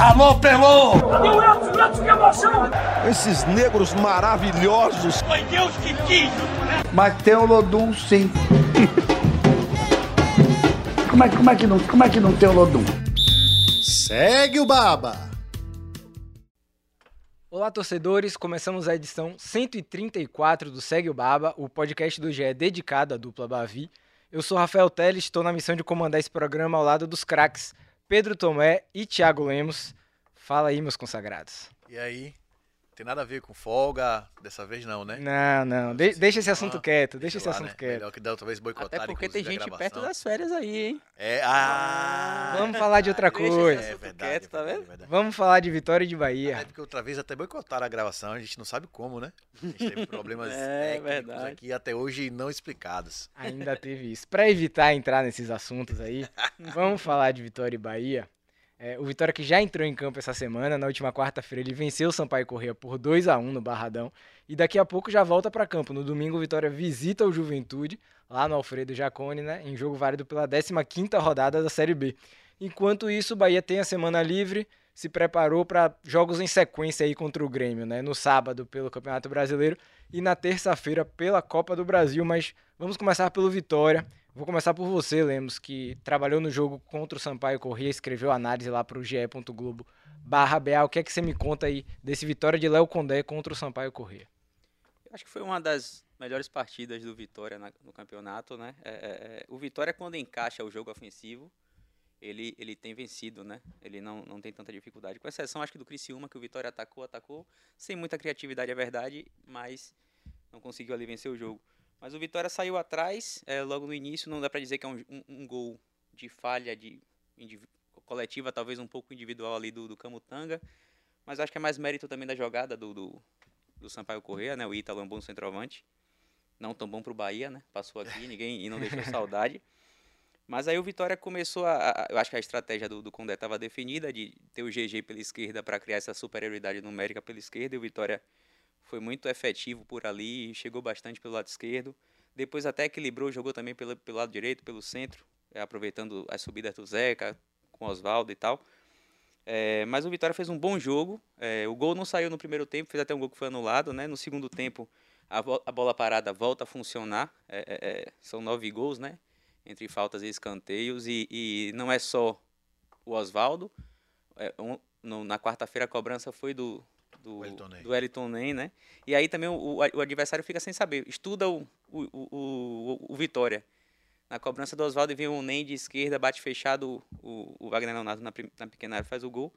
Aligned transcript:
Alô, 0.00 0.34
Pelô! 0.40 0.92
O 0.94 1.42
Edson? 1.42 1.78
Edson, 1.78 2.02
que 2.02 2.08
emoção! 2.08 2.70
Esses 3.06 3.44
negros 3.44 3.92
maravilhosos. 3.92 5.20
Foi 5.20 5.42
Deus 5.44 5.76
que 5.76 5.92
quis! 6.06 6.30
Mas 6.94 7.22
tem 7.22 7.34
o 7.34 7.44
Lodum, 7.44 7.92
sim. 7.92 8.30
como, 11.10 11.22
é, 11.22 11.28
como, 11.28 11.50
é 11.50 11.54
que 11.54 11.66
não, 11.66 11.78
como 11.80 12.02
é 12.02 12.08
que 12.08 12.18
não 12.18 12.34
tem 12.34 12.48
o 12.48 12.52
Lodum? 12.52 12.82
Segue 13.82 14.58
o 14.58 14.64
Baba! 14.64 15.30
Olá, 17.50 17.70
torcedores! 17.70 18.38
Começamos 18.38 18.88
a 18.88 18.94
edição 18.94 19.34
134 19.36 20.70
do 20.70 20.80
Segue 20.80 21.10
o 21.10 21.14
Baba, 21.14 21.52
o 21.58 21.68
podcast 21.68 22.18
do 22.18 22.32
GE 22.32 22.54
dedicado 22.54 23.12
à 23.12 23.16
dupla 23.18 23.46
Bavi. 23.46 23.90
Eu 24.32 24.40
sou 24.40 24.56
Rafael 24.56 24.88
Teles, 24.88 25.24
estou 25.24 25.42
na 25.42 25.52
missão 25.52 25.76
de 25.76 25.84
comandar 25.84 26.18
esse 26.18 26.30
programa 26.30 26.78
ao 26.78 26.84
lado 26.84 27.06
dos 27.06 27.22
craques 27.22 27.74
Pedro 28.10 28.34
Tomé 28.34 28.82
e 28.92 29.06
Thiago 29.06 29.44
Lemos. 29.44 29.94
Fala 30.34 30.70
aí, 30.70 30.82
meus 30.82 30.96
consagrados. 30.96 31.70
E 31.88 31.96
aí? 31.96 32.34
Tem 33.00 33.04
nada 33.06 33.22
a 33.22 33.24
ver 33.24 33.40
com 33.40 33.54
folga, 33.54 34.28
dessa 34.42 34.66
vez 34.66 34.84
não, 34.84 35.06
né? 35.06 35.16
Não, 35.18 35.64
não, 35.64 35.96
de- 35.96 36.12
deixa 36.16 36.40
esse 36.40 36.50
assunto 36.50 36.78
quieto, 36.82 37.18
deixa 37.18 37.38
esse 37.38 37.48
lá, 37.48 37.54
assunto 37.54 37.68
né? 37.68 37.74
quieto. 37.78 37.92
Melhor 37.94 38.12
que 38.12 38.20
da 38.20 38.30
outra 38.30 38.44
vez 38.44 38.58
boicotar, 38.58 39.00
Até 39.00 39.06
porque 39.10 39.26
tem 39.26 39.42
gente 39.42 39.70
perto 39.70 40.02
das 40.02 40.22
férias 40.22 40.52
aí, 40.52 40.76
hein? 40.88 41.02
É, 41.16 41.40
ah... 41.42 42.56
Vamos 42.58 42.76
falar 42.76 43.00
de 43.00 43.08
outra 43.08 43.30
Deixa 43.30 43.46
esse 43.46 43.56
coisa. 43.56 43.80
É 43.82 43.94
verdade, 43.96 44.14
quieto, 44.18 44.44
é 44.44 44.48
tá 44.48 44.58
verdade, 44.58 44.76
vendo? 44.80 44.84
é 44.84 44.88
verdade. 44.88 45.10
Vamos 45.10 45.34
falar 45.34 45.60
de 45.60 45.70
Vitória 45.70 46.04
e 46.04 46.06
de 46.06 46.14
Bahia. 46.14 46.56
Até 46.56 46.64
porque 46.66 46.80
outra 46.82 47.00
vez 47.02 47.18
até 47.18 47.34
boicotaram 47.34 47.86
a 47.86 47.88
gravação, 47.88 48.32
a 48.32 48.38
gente 48.38 48.58
não 48.58 48.66
sabe 48.66 48.86
como, 48.86 49.18
né? 49.18 49.32
A 49.62 49.66
gente 49.66 49.78
teve 49.78 50.06
problemas 50.06 50.52
É, 50.52 50.92
técnicos 51.00 51.10
verdade. 51.10 51.52
aqui 51.52 51.72
até 51.72 51.94
hoje 51.94 52.28
não 52.28 52.50
explicados. 52.50 53.30
Ainda 53.34 53.76
teve 53.76 54.12
isso. 54.12 54.28
Para 54.28 54.50
evitar 54.50 54.92
entrar 54.92 55.24
nesses 55.24 55.50
assuntos 55.50 56.02
aí, 56.02 56.28
vamos 56.74 57.00
falar 57.00 57.32
de 57.32 57.42
Vitória 57.42 57.76
e 57.76 57.78
Bahia. 57.78 58.28
É, 58.82 58.98
o 58.98 59.04
Vitória 59.04 59.30
que 59.30 59.42
já 59.42 59.60
entrou 59.60 59.86
em 59.86 59.94
campo 59.94 60.18
essa 60.18 60.32
semana, 60.32 60.78
na 60.78 60.86
última 60.86 61.12
quarta-feira 61.12 61.60
ele 61.60 61.74
venceu 61.74 62.08
o 62.08 62.12
Sampaio 62.12 62.46
Corrêa 62.46 62.74
por 62.74 62.96
2 62.96 63.28
a 63.28 63.36
1 63.36 63.52
no 63.52 63.60
Barradão 63.60 64.10
e 64.48 64.56
daqui 64.56 64.78
a 64.78 64.86
pouco 64.86 65.10
já 65.10 65.22
volta 65.22 65.50
para 65.50 65.66
campo. 65.66 65.92
No 65.92 66.02
domingo 66.02 66.38
o 66.38 66.40
Vitória 66.40 66.70
visita 66.70 67.26
o 67.26 67.30
Juventude 67.30 68.00
lá 68.28 68.48
no 68.48 68.54
Alfredo 68.54 68.94
Jacone, 68.94 69.42
né, 69.42 69.60
em 69.66 69.76
jogo 69.76 69.96
válido 69.96 70.24
pela 70.24 70.48
15ª 70.48 71.18
rodada 71.18 71.62
da 71.62 71.68
Série 71.68 71.92
B. 71.92 72.16
Enquanto 72.58 73.10
isso, 73.10 73.34
o 73.34 73.36
Bahia 73.36 73.60
tem 73.60 73.80
a 73.80 73.84
semana 73.84 74.22
livre, 74.22 74.66
se 74.94 75.10
preparou 75.10 75.62
para 75.62 75.94
jogos 76.02 76.40
em 76.40 76.46
sequência 76.46 77.04
aí 77.04 77.14
contra 77.14 77.44
o 77.44 77.50
Grêmio, 77.50 77.84
né, 77.84 78.00
no 78.00 78.14
sábado 78.14 78.64
pelo 78.64 78.90
Campeonato 78.90 79.28
Brasileiro 79.28 79.76
e 80.10 80.22
na 80.22 80.34
terça-feira 80.34 81.04
pela 81.04 81.42
Copa 81.42 81.76
do 81.76 81.84
Brasil, 81.84 82.24
mas 82.24 82.54
vamos 82.78 82.96
começar 82.96 83.30
pelo 83.30 83.50
Vitória. 83.50 84.06
Vou 84.34 84.46
começar 84.46 84.72
por 84.72 84.86
você, 84.86 85.24
Lemos, 85.24 85.58
que 85.58 85.96
trabalhou 86.04 86.40
no 86.40 86.50
jogo 86.50 86.78
contra 86.80 87.16
o 87.16 87.20
Sampaio 87.20 87.58
Corrêa, 87.58 87.88
escreveu 87.88 88.30
análise 88.30 88.70
lá 88.70 88.84
para 88.84 88.98
o 88.98 89.02
ge.globo 89.04 89.84
barra 90.24 90.60
BA. 90.60 90.84
O 90.84 90.88
que 90.88 91.00
é 91.00 91.02
que 91.02 91.12
você 91.12 91.20
me 91.20 91.34
conta 91.34 91.66
aí 91.66 91.84
desse 92.02 92.24
Vitória 92.24 92.58
de 92.58 92.68
Léo 92.68 92.86
Condé 92.86 93.22
contra 93.22 93.52
o 93.52 93.56
Sampaio 93.56 93.90
Corrêa? 93.90 94.28
Eu 95.04 95.12
acho 95.12 95.24
que 95.24 95.30
foi 95.30 95.42
uma 95.42 95.60
das 95.60 96.04
melhores 96.18 96.46
partidas 96.46 97.02
do 97.02 97.12
Vitória 97.14 97.58
na- 97.58 97.72
no 97.82 97.92
campeonato, 97.92 98.56
né? 98.56 98.76
É, 98.84 98.90
é, 98.90 98.94
é, 98.94 99.46
o 99.48 99.58
Vitória, 99.58 99.92
quando 99.92 100.14
encaixa 100.14 100.62
o 100.62 100.70
jogo 100.70 100.90
ofensivo, 100.92 101.50
ele, 102.22 102.54
ele 102.56 102.76
tem 102.76 102.94
vencido, 102.94 103.42
né? 103.42 103.60
Ele 103.82 104.00
não, 104.00 104.24
não 104.24 104.40
tem 104.40 104.52
tanta 104.52 104.72
dificuldade. 104.72 105.18
Com 105.18 105.26
exceção, 105.26 105.60
acho 105.60 105.72
que 105.72 105.78
do 105.78 105.84
Criciúma, 105.84 106.28
que 106.28 106.36
o 106.38 106.40
Vitória 106.40 106.68
atacou, 106.68 107.02
atacou, 107.02 107.44
sem 107.76 107.96
muita 107.96 108.16
criatividade, 108.16 108.70
é 108.70 108.74
verdade, 108.74 109.26
mas 109.44 109.92
não 110.52 110.60
conseguiu 110.60 110.94
ali 110.94 111.04
vencer 111.04 111.32
o 111.32 111.36
jogo. 111.36 111.60
Mas 112.00 112.14
o 112.14 112.18
Vitória 112.18 112.48
saiu 112.48 112.76
atrás, 112.76 113.42
é, 113.46 113.62
logo 113.62 113.86
no 113.86 113.92
início, 113.94 114.30
não 114.30 114.40
dá 114.40 114.48
pra 114.48 114.58
dizer 114.60 114.78
que 114.78 114.86
é 114.86 114.88
um, 114.88 115.04
um- 115.08 115.24
um 115.28 115.46
gol 115.46 115.78
de 116.14 116.28
falha 116.28 116.74
de 116.74 117.00
coletiva, 118.06 118.50
talvez 118.50 118.78
um 118.78 118.86
pouco 118.86 119.12
individual 119.12 119.54
ali 119.56 119.70
do, 119.70 119.86
do 119.86 119.96
Camutanga, 119.96 120.60
mas 121.24 121.38
acho 121.38 121.52
que 121.52 121.58
é 121.58 121.60
mais 121.60 121.78
mérito 121.78 122.08
também 122.08 122.26
da 122.26 122.34
jogada 122.34 122.76
do, 122.76 122.92
do, 122.92 123.22
do 123.76 123.88
Sampaio 123.90 124.20
Corrêa, 124.20 124.56
né? 124.56 124.66
O 124.66 124.74
Ítalo 124.74 125.00
é 125.00 125.02
um 125.02 125.08
bom 125.08 125.20
centroavante. 125.20 125.84
Não 126.58 126.74
tão 126.74 126.88
bom 126.88 127.02
pro 127.02 127.14
Bahia, 127.14 127.48
né? 127.50 127.62
Passou 127.72 128.02
aqui, 128.02 128.26
ninguém 128.26 128.64
e 128.64 128.68
não 128.68 128.80
deixou 128.80 128.98
saudade. 129.04 129.62
Mas 130.46 130.66
aí 130.66 130.76
o 130.78 130.82
Vitória 130.82 131.16
começou 131.16 131.64
a. 131.64 131.90
a- 131.90 132.06
eu 132.10 132.18
acho 132.18 132.28
que 132.30 132.36
a 132.36 132.40
estratégia 132.40 132.88
do, 132.88 133.00
do 133.00 133.12
Condé 133.12 133.34
estava 133.34 133.58
definida, 133.58 134.12
de 134.12 134.34
ter 134.52 134.62
o 134.62 134.68
GG 134.70 135.02
pela 135.02 135.20
esquerda 135.20 135.62
para 135.62 135.78
criar 135.78 135.96
essa 135.98 136.12
superioridade 136.12 136.80
numérica 136.80 137.22
pela 137.22 137.38
esquerda. 137.38 137.76
E 137.76 137.78
o 137.78 137.80
Vitória 137.80 138.20
foi 138.90 138.98
muito 138.98 139.28
efetivo 139.28 139.84
por 139.84 140.04
ali, 140.04 140.52
chegou 140.52 140.82
bastante 140.82 141.20
pelo 141.20 141.34
lado 141.34 141.46
esquerdo. 141.46 141.94
Depois 142.34 142.66
até 142.66 142.84
equilibrou, 142.84 143.30
jogou 143.30 143.52
também 143.52 143.72
pelo, 143.74 143.96
pelo 143.96 144.18
lado 144.18 144.32
direito, 144.32 144.64
pelo 144.64 144.82
centro, 144.82 145.24
eh, 145.54 145.60
aproveitando 145.60 146.26
as 146.28 146.42
subidas 146.42 146.74
do 146.74 146.84
Zeca, 146.84 147.38
com 147.70 147.86
Oswaldo 147.86 148.32
e 148.32 148.34
tal. 148.34 148.60
É, 149.46 149.84
mas 149.86 150.04
o 150.04 150.10
Vitória 150.10 150.34
fez 150.34 150.48
um 150.48 150.58
bom 150.58 150.78
jogo. 150.78 151.20
é, 151.38 151.66
o 151.68 151.74
gol 151.74 151.94
não 151.94 152.04
saiu 152.04 152.28
no 152.28 152.36
primeiro 152.36 152.66
tempo, 152.66 152.90
fez 152.90 153.00
até 153.00 153.14
um 153.14 153.18
gol 153.18 153.30
que 153.30 153.38
foi 153.38 153.46
anulado, 153.48 153.92
né? 153.92 154.06
No 154.08 154.16
segundo 154.16 154.48
tempo, 154.48 154.88
a, 155.28 155.38
a 155.38 155.72
bola 155.72 155.94
parada 155.94 156.32
volta 156.32 156.64
a 156.64 156.66
funcionar. 156.66 157.32
é, 157.48 157.58
é, 157.58 157.90
é, 157.90 158.12
são 158.20 158.40
nove 158.40 158.70
gols, 158.72 158.98
né? 158.98 159.18
Entre 159.64 159.86
faltas 159.88 160.22
e 160.22 160.26
escanteios. 160.26 161.06
E, 161.06 161.28
e 161.30 161.72
não 161.74 161.90
é 161.92 161.98
só 161.98 162.40
o 163.06 163.12
Oswaldo. 163.12 163.70
é, 164.36 164.52
um- 164.58 164.78
na 165.24 165.38
quarta-feira 165.38 165.84
a 165.86 165.88
cobrança 165.88 166.30
foi 166.30 166.52
do, 166.52 166.84
do 167.22 167.38
Wellington 167.38 167.68
Ney. 167.68 167.82
do 167.82 167.90
Wellington 167.90 168.28
Ney, 168.28 168.54
né? 168.54 168.70
E 169.06 169.14
aí 169.14 169.28
também 169.28 169.48
o, 169.48 169.76
o 169.76 170.00
adversário 170.00 170.44
fica 170.44 170.60
sem 170.60 170.72
saber. 170.72 171.06
Estuda 171.08 171.48
o, 171.48 171.66
o, 171.90 172.08
o, 172.12 173.06
o, 173.08 173.16
Vitória. 173.16 173.64
Na 174.28 174.38
cobrança 174.38 174.76
do 174.76 174.84
Oswaldo 174.84 175.14
vem 175.14 175.28
o 175.28 175.42
Ney 175.42 175.64
de 175.64 175.74
esquerda, 175.74 176.18
bate 176.18 176.40
fechado, 176.40 177.02
o, 177.22 177.56
o 177.58 177.70
Wagner 177.70 177.94
Leonardo 177.94 178.22
na, 178.22 178.32
na 178.58 178.66
pequena 178.66 178.96
área 178.96 179.08
faz 179.08 179.24
o 179.24 179.30
gol. 179.30 179.52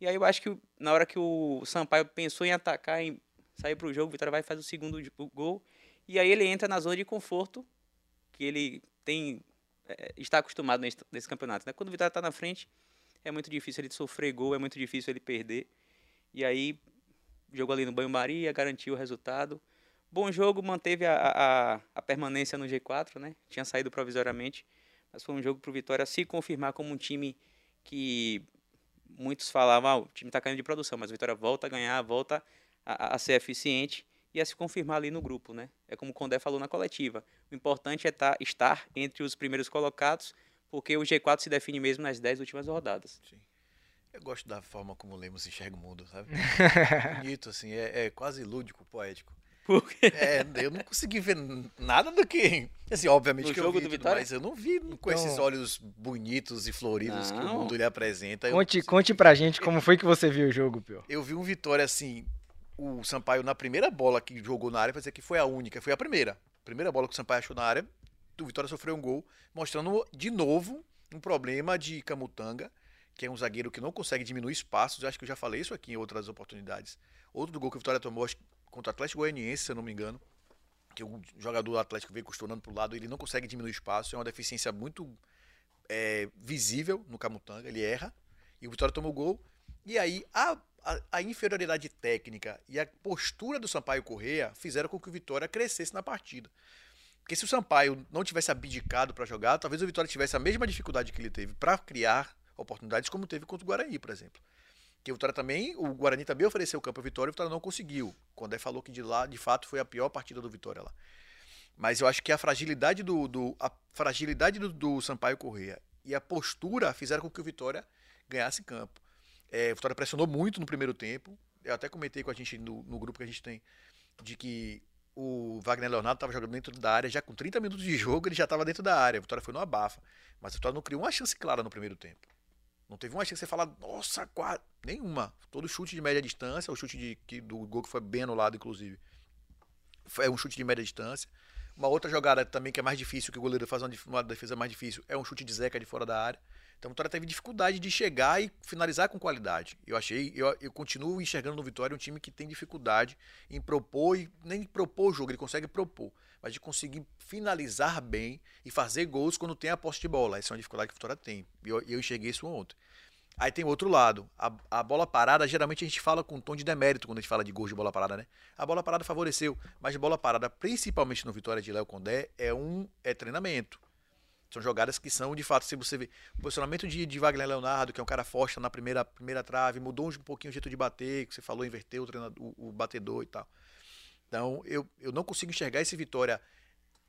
E 0.00 0.06
aí 0.06 0.14
eu 0.14 0.24
acho 0.24 0.42
que 0.42 0.56
na 0.78 0.92
hora 0.92 1.06
que 1.06 1.18
o 1.18 1.62
Sampaio 1.64 2.04
pensou 2.04 2.46
em 2.46 2.52
atacar, 2.52 3.02
em 3.02 3.20
sair 3.56 3.76
para 3.76 3.86
o 3.86 3.92
jogo, 3.92 4.08
o 4.08 4.12
Vitória 4.12 4.30
vai 4.30 4.40
e 4.40 4.44
faz 4.44 4.58
o 4.58 4.62
segundo 4.62 5.00
gol. 5.34 5.62
E 6.08 6.18
aí 6.18 6.30
ele 6.30 6.44
entra 6.44 6.66
na 6.68 6.80
zona 6.80 6.96
de 6.96 7.04
conforto, 7.04 7.64
que 8.32 8.44
ele 8.44 8.82
tem 9.04 9.40
é, 9.86 10.12
está 10.16 10.38
acostumado 10.38 10.80
nesse, 10.80 10.96
nesse 11.10 11.28
campeonato. 11.28 11.66
Né? 11.66 11.72
Quando 11.72 11.88
o 11.88 11.92
Vitória 11.92 12.08
está 12.08 12.22
na 12.22 12.32
frente, 12.32 12.68
é 13.24 13.30
muito 13.30 13.50
difícil 13.50 13.82
ele 13.82 13.92
sofrer 13.92 14.32
gol, 14.32 14.54
é 14.54 14.58
muito 14.58 14.78
difícil 14.78 15.10
ele 15.12 15.20
perder. 15.20 15.66
E 16.34 16.44
aí 16.44 16.78
jogou 17.52 17.72
ali 17.74 17.84
no 17.84 17.92
banho-maria, 17.92 18.52
garantiu 18.52 18.94
o 18.94 18.96
resultado. 18.96 19.60
Bom 20.10 20.30
jogo, 20.30 20.62
manteve 20.62 21.06
a, 21.06 21.14
a, 21.14 21.80
a 21.94 22.02
permanência 22.02 22.58
no 22.58 22.66
G4, 22.66 23.18
né? 23.18 23.34
Tinha 23.48 23.64
saído 23.64 23.90
provisoriamente, 23.90 24.64
mas 25.12 25.22
foi 25.22 25.34
um 25.34 25.42
jogo 25.42 25.60
para 25.60 25.70
o 25.70 25.72
Vitória 25.72 26.04
se 26.04 26.24
confirmar 26.24 26.72
como 26.72 26.90
um 26.90 26.96
time 26.96 27.36
que 27.82 28.42
muitos 29.08 29.50
falavam, 29.50 29.90
ah, 29.90 29.96
o 29.96 30.08
time 30.08 30.28
está 30.28 30.40
caindo 30.40 30.56
de 30.56 30.62
produção, 30.62 30.98
mas 30.98 31.10
o 31.10 31.14
Vitória 31.14 31.34
volta 31.34 31.66
a 31.66 31.70
ganhar, 31.70 32.00
volta 32.02 32.42
a, 32.84 33.14
a 33.14 33.18
ser 33.18 33.34
eficiente 33.34 34.06
e 34.34 34.40
a 34.40 34.46
se 34.46 34.56
confirmar 34.56 34.96
ali 34.96 35.10
no 35.10 35.20
grupo, 35.20 35.52
né? 35.52 35.68
É 35.88 35.96
como 35.96 36.10
o 36.10 36.14
Condé 36.14 36.38
falou 36.38 36.58
na 36.58 36.68
coletiva. 36.68 37.24
O 37.50 37.54
importante 37.54 38.06
é 38.06 38.10
tá, 38.10 38.36
estar 38.40 38.86
entre 38.96 39.22
os 39.22 39.34
primeiros 39.34 39.68
colocados, 39.68 40.34
porque 40.70 40.96
o 40.96 41.02
G4 41.02 41.40
se 41.40 41.50
define 41.50 41.78
mesmo 41.78 42.02
nas 42.02 42.18
10 42.18 42.40
últimas 42.40 42.66
rodadas. 42.66 43.20
Eu 44.12 44.20
gosto 44.20 44.46
da 44.48 44.60
forma 44.60 44.94
como 44.94 45.14
o 45.14 45.16
Lemos 45.16 45.46
enxerga 45.46 45.74
o 45.74 45.78
mundo, 45.78 46.06
sabe? 46.06 46.28
Bonito, 47.20 47.48
assim, 47.48 47.72
é, 47.72 48.06
é 48.06 48.10
quase 48.10 48.44
lúdico, 48.44 48.84
poético. 48.90 49.32
Porque 49.64 50.06
É, 50.06 50.44
eu 50.56 50.70
não 50.72 50.80
consegui 50.82 51.20
ver 51.20 51.36
nada 51.78 52.10
do 52.10 52.26
que. 52.26 52.68
Assim, 52.90 53.06
obviamente 53.08 53.46
No 53.48 53.54
que 53.54 53.60
eu 53.60 53.70
vi 53.72 53.78
do 53.78 53.82
tudo, 53.84 53.90
Vitória? 53.92 54.20
mas 54.20 54.32
eu 54.32 54.40
não 54.40 54.54
vi 54.56 54.80
com 54.80 55.10
Então- 55.10 55.12
esses 55.12 55.38
olhos 55.38 55.78
bonitos 55.78 56.66
e 56.66 56.72
floridos 56.72 57.30
que 57.30 57.38
o 57.38 57.42
Não. 57.44 57.60
mundo 57.60 57.76
lhe 57.76 57.84
apresenta. 57.84 58.48
Eu, 58.48 58.54
Conte, 58.54 58.82
conte 58.82 59.14
pra 59.14 59.34
gente 59.34 59.60
como 59.60 59.80
foi 59.80 59.96
que 59.96 60.04
você 60.04 60.28
viu 60.28 60.48
o 60.48 60.52
jogo, 60.52 60.80
Pio. 60.82 61.04
eu 61.08 61.22
vi 61.22 61.32
um 61.34 61.42
Vitória 61.42 61.84
assim, 61.84 62.26
o 62.76 63.04
Sampaio 63.04 63.42
na 63.44 63.54
primeira 63.54 63.88
bola 63.90 64.20
que 64.20 64.42
jogou 64.42 64.68
na 64.70 64.80
área, 64.80 64.92
pra 64.92 65.00
dizer 65.00 65.12
que 65.12 65.22
foi 65.22 65.38
a 65.38 65.44
única, 65.44 65.80
foi 65.80 65.92
a 65.92 65.96
primeira. 65.96 66.36
Primeira 66.64 66.90
bola 66.90 67.06
que 67.06 67.14
o 67.14 67.16
Sampaio 67.16 67.38
achou 67.38 67.54
na 67.56 67.62
área, 67.62 67.86
o 68.40 68.44
Vitória 68.44 68.68
sofreu 68.68 68.96
um 68.96 69.00
gol, 69.00 69.24
mostrando 69.54 70.04
de 70.12 70.28
novo 70.30 70.84
um 71.14 71.20
problema 71.20 71.78
de 71.78 72.02
Camutanga, 72.02 72.70
que 73.14 73.26
é 73.26 73.30
um 73.30 73.36
zagueiro 73.36 73.70
que 73.70 73.80
não 73.80 73.92
consegue 73.92 74.24
diminuir 74.24 74.52
espaços. 74.52 75.02
Eu 75.02 75.08
acho 75.08 75.18
que 75.18 75.24
eu 75.24 75.28
já 75.28 75.36
falei 75.36 75.60
isso 75.60 75.74
aqui 75.74 75.92
em 75.92 75.96
outras 75.96 76.28
oportunidades. 76.28 76.98
Outro 77.32 77.52
do 77.52 77.60
gol 77.60 77.70
que 77.70 77.76
o 77.76 77.80
Vitória 77.80 78.00
tomou, 78.00 78.28
contra 78.70 78.90
o 78.90 78.92
Atlético 78.92 79.20
Goianiense, 79.20 79.64
se 79.64 79.72
eu 79.72 79.76
não 79.76 79.82
me 79.82 79.92
engano, 79.92 80.20
que 80.94 81.02
o 81.02 81.22
jogador 81.38 81.72
do 81.72 81.78
Atlético 81.78 82.12
veio 82.12 82.24
costurando 82.24 82.60
pro 82.60 82.74
lado, 82.74 82.94
ele 82.94 83.08
não 83.08 83.16
consegue 83.16 83.46
diminuir 83.46 83.70
espaço, 83.70 84.14
é 84.14 84.18
uma 84.18 84.24
deficiência 84.24 84.70
muito 84.72 85.10
é, 85.88 86.28
visível 86.36 87.04
no 87.08 87.18
Camutanga, 87.18 87.68
ele 87.68 87.82
erra, 87.82 88.14
e 88.60 88.68
o 88.68 88.70
Vitória 88.70 88.92
toma 88.92 89.08
o 89.08 89.12
gol, 89.12 89.42
e 89.84 89.98
aí 89.98 90.24
a, 90.32 90.56
a, 90.84 91.00
a 91.12 91.22
inferioridade 91.22 91.88
técnica 91.88 92.60
e 92.68 92.78
a 92.78 92.86
postura 92.86 93.58
do 93.58 93.66
Sampaio 93.66 94.02
Correia 94.02 94.52
fizeram 94.54 94.88
com 94.88 95.00
que 95.00 95.08
o 95.08 95.12
Vitória 95.12 95.48
crescesse 95.48 95.92
na 95.92 96.02
partida. 96.02 96.50
Porque 97.20 97.36
se 97.36 97.44
o 97.44 97.48
Sampaio 97.48 98.06
não 98.10 98.24
tivesse 98.24 98.50
abdicado 98.50 99.14
para 99.14 99.24
jogar, 99.24 99.58
talvez 99.58 99.80
o 99.80 99.86
Vitória 99.86 100.08
tivesse 100.08 100.36
a 100.36 100.40
mesma 100.40 100.66
dificuldade 100.66 101.12
que 101.12 101.20
ele 101.20 101.30
teve 101.30 101.54
para 101.54 101.78
criar 101.78 102.36
oportunidades, 102.56 103.08
como 103.08 103.26
teve 103.26 103.46
contra 103.46 103.64
o 103.64 103.66
Guarani, 103.66 103.98
por 103.98 104.10
exemplo. 104.10 104.40
Que 105.02 105.10
o 105.10 105.14
Vitória 105.14 105.34
também, 105.34 105.74
o 105.76 105.92
Guarani 105.94 106.24
também 106.24 106.46
ofereceu 106.46 106.78
o 106.78 106.82
campo 106.82 107.00
ao 107.00 107.04
Vitória 107.04 107.28
e 107.28 107.30
o 107.30 107.32
Vitória 107.32 107.50
não 107.50 107.60
conseguiu. 107.60 108.14
Quando 108.34 108.58
falou 108.58 108.82
que 108.82 108.92
de 108.92 109.02
lá, 109.02 109.26
de 109.26 109.36
fato, 109.36 109.66
foi 109.66 109.80
a 109.80 109.84
pior 109.84 110.08
partida 110.08 110.40
do 110.40 110.48
Vitória 110.48 110.82
lá. 110.82 110.92
Mas 111.76 112.00
eu 112.00 112.06
acho 112.06 112.22
que 112.22 112.30
a 112.30 112.38
fragilidade 112.38 113.02
do, 113.02 113.26
do 113.26 113.56
a 113.58 113.70
fragilidade 113.92 114.58
do, 114.58 114.72
do 114.72 115.00
Sampaio 115.00 115.36
Correia 115.36 115.80
e 116.04 116.14
a 116.14 116.20
postura 116.20 116.92
fizeram 116.92 117.22
com 117.22 117.30
que 117.30 117.40
o 117.40 117.44
Vitória 117.44 117.84
ganhasse 118.28 118.62
campo. 118.62 119.00
É, 119.50 119.72
o 119.72 119.74
Vitória 119.74 119.94
pressionou 119.94 120.26
muito 120.26 120.60
no 120.60 120.66
primeiro 120.66 120.94
tempo. 120.94 121.36
Eu 121.64 121.74
até 121.74 121.88
comentei 121.88 122.22
com 122.22 122.30
a 122.30 122.34
gente 122.34 122.58
no, 122.58 122.82
no 122.84 122.98
grupo 122.98 123.18
que 123.18 123.24
a 123.24 123.26
gente 123.26 123.42
tem 123.42 123.60
de 124.22 124.36
que 124.36 124.82
o 125.14 125.60
Wagner 125.62 125.90
Leonardo 125.90 126.16
estava 126.16 126.32
jogando 126.32 126.50
dentro 126.50 126.78
da 126.78 126.92
área, 126.92 127.10
já 127.10 127.20
com 127.20 127.34
30 127.34 127.60
minutos 127.60 127.84
de 127.84 127.96
jogo 127.96 128.28
ele 128.28 128.34
já 128.34 128.44
estava 128.44 128.64
dentro 128.64 128.82
da 128.82 128.98
área. 128.98 129.18
A 129.18 129.20
Vitória 129.20 129.42
foi 129.42 129.52
no 129.52 129.60
abafa. 129.60 130.00
Mas 130.40 130.54
a 130.54 130.56
Vitória 130.56 130.74
não 130.74 130.82
criou 130.82 131.02
uma 131.02 131.12
chance 131.12 131.36
clara 131.36 131.62
no 131.62 131.70
primeiro 131.70 131.96
tempo. 131.96 132.26
Não 132.92 132.98
teve 132.98 133.14
uma 133.14 133.24
chance 133.24 133.32
que 133.32 133.38
você 133.38 133.46
fala, 133.46 133.74
nossa, 133.80 134.26
quase. 134.26 134.60
Nenhuma. 134.84 135.32
Todo 135.50 135.66
chute 135.66 135.94
de 135.94 136.02
média 136.02 136.20
distância, 136.20 136.70
o 136.70 136.76
chute 136.76 136.98
de, 136.98 137.18
que, 137.26 137.40
do 137.40 137.56
gol 137.60 137.82
que 137.82 137.88
foi 137.88 138.02
bem 138.02 138.24
anulado, 138.24 138.54
inclusive. 138.54 138.98
É 140.20 140.28
um 140.28 140.36
chute 140.36 140.58
de 140.58 140.62
média 140.62 140.84
distância. 140.84 141.26
Uma 141.74 141.88
outra 141.88 142.10
jogada 142.10 142.44
também 142.44 142.70
que 142.70 142.78
é 142.78 142.82
mais 142.82 142.98
difícil, 142.98 143.32
que 143.32 143.38
o 143.38 143.40
goleiro 143.40 143.66
faz 143.66 143.82
uma, 144.06 144.22
defesa 144.22 144.54
mais 144.54 144.70
difícil, 144.70 145.02
é 145.08 145.16
um 145.16 145.24
chute 145.24 145.42
de 145.42 145.54
Zeca 145.54 145.80
de 145.80 145.86
fora 145.86 146.04
da 146.04 146.22
área. 146.22 146.38
Então 146.78 146.90
o 146.90 146.92
Vitória 146.92 147.08
teve 147.08 147.24
dificuldade 147.24 147.78
de 147.78 147.90
chegar 147.90 148.42
e 148.42 148.52
finalizar 148.60 149.08
com 149.08 149.18
qualidade. 149.18 149.78
Eu 149.86 149.96
achei, 149.96 150.30
eu, 150.36 150.54
eu 150.60 150.70
continuo 150.70 151.22
enxergando 151.22 151.56
no 151.56 151.62
Vitória 151.62 151.94
um 151.94 151.98
time 151.98 152.20
que 152.20 152.30
tem 152.30 152.46
dificuldade 152.46 153.16
em 153.48 153.58
propor 153.58 154.18
e 154.18 154.28
nem 154.44 154.64
propor 154.64 155.12
o 155.12 155.14
jogo, 155.14 155.30
ele 155.30 155.38
consegue 155.38 155.66
propor, 155.66 156.12
mas 156.42 156.52
de 156.52 156.60
conseguir 156.60 157.06
finalizar 157.18 158.00
bem 158.00 158.40
e 158.64 158.70
fazer 158.70 159.06
gols 159.06 159.38
quando 159.38 159.54
tem 159.54 159.70
a 159.70 159.76
posse 159.76 160.00
de 160.00 160.08
bola. 160.08 160.38
Essa 160.38 160.52
é 160.52 160.54
uma 160.54 160.58
dificuldade 160.58 160.88
que 160.88 160.94
o 160.94 160.96
Vitória 160.96 161.16
tem. 161.16 161.46
E 161.64 161.68
eu, 161.68 161.80
eu 161.82 162.00
enxerguei 162.00 162.30
isso 162.30 162.46
ontem. 162.46 162.76
Aí 163.38 163.50
tem 163.50 163.64
outro 163.64 163.88
lado. 163.88 164.28
A, 164.38 164.52
a, 164.70 164.82
bola 164.82 165.06
parada, 165.06 165.46
geralmente 165.48 165.84
a 165.84 165.88
gente 165.88 166.00
fala 166.00 166.22
com 166.22 166.36
um 166.36 166.40
tom 166.40 166.54
de 166.54 166.64
demérito 166.64 167.06
quando 167.06 167.18
a 167.18 167.20
gente 167.20 167.28
fala 167.28 167.44
de 167.44 167.52
gols 167.52 167.70
de 167.70 167.74
bola 167.74 167.90
parada, 167.90 168.16
né? 168.16 168.26
A 168.58 168.66
bola 168.66 168.82
parada 168.82 169.04
favoreceu, 169.04 169.56
mas 169.80 169.96
bola 169.96 170.18
parada, 170.18 170.50
principalmente 170.50 171.24
no 171.24 171.32
Vitória 171.32 171.62
de 171.62 171.72
Léo 171.72 171.86
Condé, 171.86 172.28
é 172.36 172.52
um 172.52 172.86
é 173.02 173.14
treinamento. 173.14 173.80
São 174.50 174.60
jogadas 174.60 174.98
que 174.98 175.08
são, 175.08 175.34
de 175.34 175.42
fato, 175.42 175.64
se 175.64 175.74
você 175.74 175.96
vê 175.96 176.10
o 176.38 176.42
posicionamento 176.42 176.86
de, 176.86 177.06
de 177.06 177.18
Wagner 177.18 177.48
Leonardo, 177.48 177.90
que 177.90 177.98
é 177.98 178.02
um 178.02 178.06
cara 178.06 178.22
forte 178.22 178.60
na 178.60 178.68
primeira, 178.68 179.02
primeira 179.02 179.42
trave, 179.42 179.80
mudou 179.80 180.10
um 180.10 180.12
pouquinho 180.18 180.50
o 180.50 180.52
jeito 180.52 180.68
de 180.68 180.76
bater, 180.76 181.24
que 181.24 181.34
você 181.34 181.40
falou, 181.40 181.64
inverteu 181.64 182.04
o, 182.04 182.42
o, 182.42 182.68
o 182.68 182.72
batedor 182.72 183.22
e 183.22 183.26
tal. 183.26 183.48
Então, 184.32 184.62
eu, 184.64 184.88
eu 184.98 185.12
não 185.12 185.22
consigo 185.22 185.52
enxergar 185.52 185.82
esse 185.82 185.94
Vitória 185.94 186.40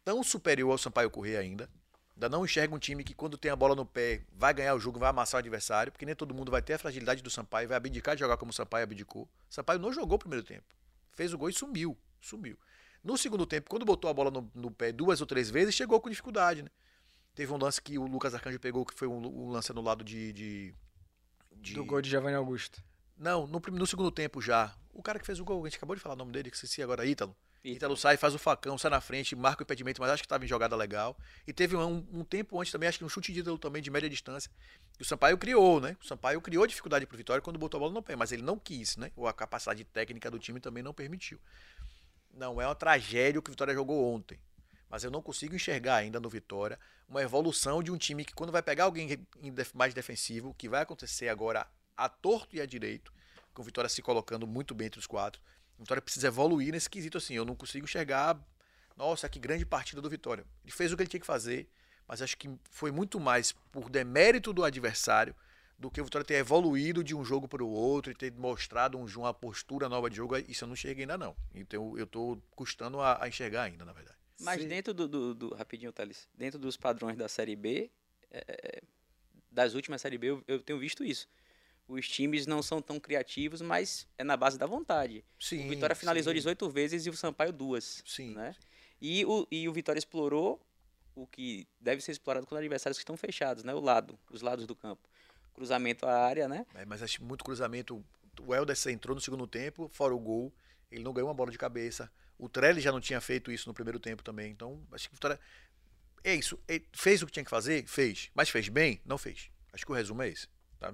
tão 0.04 0.22
superior 0.22 0.74
ao 0.74 0.78
Sampaio 0.78 1.10
Corrêa 1.10 1.40
ainda. 1.40 1.70
Ainda 2.14 2.28
não 2.28 2.44
enxerga 2.44 2.76
um 2.76 2.78
time 2.78 3.02
que, 3.02 3.14
quando 3.14 3.38
tem 3.38 3.50
a 3.50 3.56
bola 3.56 3.74
no 3.74 3.86
pé, 3.86 4.26
vai 4.34 4.54
ganhar 4.54 4.76
o 4.76 4.80
jogo, 4.80 5.00
vai 5.00 5.10
amassar 5.10 5.38
o 5.38 5.40
adversário, 5.40 5.90
porque 5.90 6.06
nem 6.06 6.14
todo 6.14 6.34
mundo 6.34 6.52
vai 6.52 6.62
ter 6.62 6.74
a 6.74 6.78
fragilidade 6.78 7.24
do 7.24 7.30
Sampaio, 7.30 7.70
vai 7.70 7.78
abdicar 7.78 8.14
de 8.14 8.20
jogar 8.20 8.36
como 8.36 8.52
o 8.52 8.54
Sampaio 8.54 8.84
abdicou. 8.84 9.24
O 9.24 9.54
Sampaio 9.54 9.80
não 9.80 9.94
jogou 9.94 10.18
o 10.18 10.20
primeiro 10.20 10.46
tempo. 10.46 10.66
Fez 11.14 11.34
o 11.34 11.38
gol 11.38 11.48
e 11.48 11.54
sumiu. 11.54 11.98
Sumiu. 12.20 12.58
No 13.02 13.18
segundo 13.18 13.46
tempo, 13.46 13.70
quando 13.70 13.86
botou 13.86 14.12
a 14.12 14.14
bola 14.14 14.30
no, 14.30 14.52
no 14.54 14.70
pé 14.70 14.92
duas 14.92 15.22
ou 15.22 15.26
três 15.26 15.50
vezes, 15.50 15.74
chegou 15.74 16.02
com 16.02 16.10
dificuldade, 16.10 16.62
né? 16.62 16.70
Teve 17.34 17.54
um 17.54 17.58
lance 17.58 17.82
que 17.82 17.98
o 17.98 18.06
Lucas 18.06 18.34
Arcanjo 18.34 18.60
pegou, 18.60 18.86
que 18.86 18.94
foi 18.94 19.08
um, 19.08 19.26
um 19.26 19.50
lance 19.50 19.72
anulado 19.72 20.04
de, 20.04 20.34
de, 20.34 20.76
de... 21.56 21.74
Do 21.74 21.86
gol 21.86 22.02
de 22.02 22.10
Giovanni 22.10 22.36
Augusto. 22.36 22.84
Não, 23.18 23.48
no, 23.48 23.60
no, 23.60 23.88
segundo 23.88 24.12
tempo 24.12 24.42
já. 24.42 24.76
O 24.94 25.02
cara 25.02 25.20
que 25.20 25.26
fez 25.26 25.40
o 25.40 25.46
gol, 25.46 25.62
a 25.66 25.68
gente 25.68 25.78
acabou 25.78 25.96
de 25.96 26.02
falar 26.02 26.16
o 26.16 26.18
nome 26.18 26.32
dele, 26.32 26.50
que 26.50 26.56
esqueci 26.56 26.82
agora, 26.82 27.06
Ítalo. 27.06 27.36
Ítalo 27.64 27.98
sai, 27.98 28.18
faz 28.18 28.36
o 28.36 28.38
facão, 28.38 28.78
sai 28.78 28.92
na 28.92 29.02
frente, 29.02 29.36
marca 29.36 29.62
o 29.62 29.64
impedimento, 29.64 30.00
mas 30.00 30.12
acho 30.12 30.22
que 30.22 30.26
estava 30.26 30.44
em 30.46 30.48
jogada 30.48 30.76
legal. 30.76 31.18
E 31.48 31.54
teve 31.54 31.76
um, 31.76 32.06
um, 32.12 32.24
tempo 32.24 32.60
antes 32.60 32.72
também, 32.72 32.88
acho 32.88 33.00
que 33.00 33.06
um 33.06 33.10
chute 33.10 33.34
de 33.34 33.40
Ítalo 33.40 33.58
também 33.58 33.82
de 33.82 33.90
média 33.90 34.10
distância. 34.10 34.52
E 35.00 35.02
o 35.02 35.06
Sampaio 35.06 35.38
criou, 35.38 35.80
né? 35.80 35.98
O 36.02 36.06
Sampaio 36.06 36.40
criou 36.42 36.68
dificuldade 36.68 37.06
pro 37.06 37.18
Vitória 37.18 37.42
quando 37.42 37.58
botou 37.58 37.78
a 37.78 37.82
bola 37.82 37.94
no 37.94 38.04
pé, 38.04 38.16
mas 38.16 38.32
ele 38.32 38.44
não 38.44 38.60
quis, 38.60 38.98
né? 38.98 39.12
Ou 39.16 39.28
a 39.28 39.34
capacidade 39.34 39.84
técnica 39.86 40.30
do 40.30 40.38
time 40.38 40.60
também 40.60 40.84
não 40.84 40.94
permitiu. 40.94 41.40
Não 42.34 42.62
é 42.62 42.68
uma 42.68 42.76
tragédia 42.76 43.40
o 43.40 43.42
que 43.42 43.50
o 43.50 43.54
Vitória 43.54 43.74
jogou 43.74 44.14
ontem 44.14 44.40
mas 44.94 45.04
eu 45.04 45.10
não 45.10 45.24
consigo 45.24 45.56
enxergar 45.56 45.96
ainda 45.96 46.20
no 46.20 46.30
Vitória 46.30 46.80
uma 47.10 47.20
evolução 47.24 47.82
de 47.82 47.92
um 47.92 47.98
time 47.98 48.24
que 48.24 48.32
quando 48.32 48.52
vai 48.52 48.62
pegar 48.62 48.84
alguém 48.84 49.26
mais 49.74 49.92
defensivo, 49.92 50.54
que 50.54 50.70
vai 50.70 50.84
acontecer 50.84 51.30
agora 51.30 51.66
a 51.98 52.08
torto 52.08 52.56
e 52.56 52.62
a 52.62 52.66
direito, 52.68 53.12
com 53.54 53.62
o 53.62 53.66
Vitória 53.66 53.90
se 53.90 54.02
colocando 54.02 54.48
muito 54.48 54.74
bem 54.74 54.88
entre 54.88 55.00
os 55.00 55.08
quatro. 55.08 55.42
O 55.78 55.84
Vitória 55.84 56.02
precisa 56.02 56.28
evoluir 56.28 56.72
nesse 56.72 56.90
quesito 56.90 57.18
assim, 57.18 57.34
eu 57.34 57.46
não 57.46 57.56
consigo 57.56 57.86
enxergar, 57.86 58.40
nossa, 58.96 59.28
que 59.28 59.40
grande 59.40 59.66
partida 59.66 60.02
do 60.02 60.10
Vitória. 60.10 60.46
Ele 60.64 60.72
fez 60.72 60.92
o 60.92 60.98
que 60.98 61.04
ele 61.04 61.10
tinha 61.10 61.20
que 61.20 61.26
fazer, 61.26 61.68
mas 62.08 62.22
acho 62.22 62.38
que 62.38 62.50
foi 62.70 62.92
muito 62.92 63.20
mais 63.20 63.54
por 63.72 63.90
demérito 63.90 64.54
do 64.54 64.64
adversário 64.64 65.36
do 65.78 65.90
que 65.90 66.00
o 66.00 66.04
Vitória 66.04 66.26
ter 66.26 66.36
evoluído 66.36 67.04
de 67.04 67.16
um 67.16 67.26
jogo 67.26 67.48
para 67.48 67.64
o 67.64 67.70
outro 67.70 68.12
e 68.12 68.16
ter 68.16 68.32
mostrado 68.34 68.98
um, 68.98 69.06
uma 69.18 69.34
postura 69.34 69.90
nova 69.90 70.10
de 70.10 70.16
jogo, 70.16 70.38
isso 70.38 70.64
eu 70.64 70.68
não 70.68 70.74
enxerguei 70.74 71.04
ainda 71.04 71.18
não. 71.18 71.36
Então 71.54 71.98
eu 71.98 72.06
estou 72.06 72.42
custando 72.56 73.02
a, 73.02 73.22
a 73.24 73.28
enxergar 73.28 73.64
ainda, 73.64 73.84
na 73.84 73.94
verdade. 73.94 74.18
Mas 74.40 74.62
Sim. 74.62 74.68
dentro 74.68 74.94
do, 74.94 75.08
do, 75.08 75.34
do, 75.34 75.54
Rapidinho, 75.54 75.92
Thales. 75.92 76.28
Dentro 76.34 76.60
dos 76.60 76.78
padrões 76.78 77.18
da 77.18 77.28
Série 77.28 77.56
B, 77.56 77.90
é, 78.32 78.44
é, 78.48 78.82
das 79.52 79.74
últimas 79.74 80.02
Série 80.02 80.18
B, 80.18 80.32
eu, 80.32 80.44
eu, 80.48 80.60
tenho 80.60 80.80
visto 80.80 81.04
isso. 81.04 81.28
Os 81.88 82.08
times 82.08 82.48
não 82.48 82.62
são 82.62 82.82
tão 82.82 83.00
criativos, 83.00 83.62
mas 83.62 84.08
é 84.18 84.24
na 84.24 84.38
base 84.38 84.58
da 84.58 84.66
vontade. 84.66 85.24
Sim, 85.40 85.66
o 85.66 85.70
Vitória 85.70 85.96
finalizou 85.96 86.32
sim. 86.32 86.38
18 86.38 86.70
vezes 86.70 87.06
e 87.06 87.10
o 87.10 87.14
Sampaio 87.14 87.52
duas. 87.52 88.02
Sim. 88.06 88.34
Né? 88.34 88.56
E, 89.02 89.26
o, 89.26 89.46
e 89.52 89.68
o 89.68 89.74
Vitória 89.74 90.00
explorou 90.00 90.62
o 91.16 91.28
que 91.28 91.68
deve 91.80 92.02
ser 92.02 92.12
explorado 92.12 92.48
com 92.48 92.56
adversários 92.56 92.98
que 92.98 93.04
estão 93.04 93.18
fechados, 93.18 93.64
né? 93.64 93.74
O 93.74 93.80
lado, 93.80 94.18
os 94.32 94.42
lados 94.42 94.66
do 94.66 94.76
campo. 94.76 95.08
Cruzamento 95.54 96.06
à 96.06 96.26
área, 96.26 96.48
né? 96.48 96.66
É, 96.74 96.86
mas 96.86 97.04
acho 97.04 97.24
muito 97.24 97.44
cruzamento. 97.44 98.04
O 98.42 98.56
Helder 98.56 98.76
entrou 98.88 99.14
no 99.14 99.22
segundo 99.22 99.46
tempo, 99.46 99.88
fora 99.90 100.16
o 100.16 100.20
gol. 100.20 100.52
Ele 100.92 101.04
não 101.04 101.14
ganhou 101.14 101.28
uma 101.28 101.36
bola 101.36 101.52
de 101.52 101.58
cabeça. 101.58 102.10
O 102.38 102.50
Trelli 102.50 102.82
já 102.82 102.92
não 102.92 103.00
tinha 103.00 103.22
feito 103.22 103.52
isso 103.52 103.68
no 103.68 103.74
primeiro 103.74 104.00
tempo 104.00 104.24
também. 104.24 104.52
Então, 104.52 104.82
acho 104.92 105.08
que 105.08 105.16
Vitória. 105.16 105.40
É 106.24 106.34
isso. 106.34 106.58
Fez 106.94 107.22
o 107.22 107.26
que 107.26 107.32
tinha 107.32 107.44
que 107.44 107.50
fazer? 107.50 107.86
Fez. 107.86 108.32
Mas 108.34 108.50
fez 108.50 108.70
bem? 108.70 109.02
Não 109.06 109.18
fez. 109.18 109.50
Acho 109.72 109.86
que 109.86 109.92
o 109.92 109.96
resumo 109.96 110.22
é 110.22 110.30
esse. 110.30 110.48
Tá? 110.80 110.94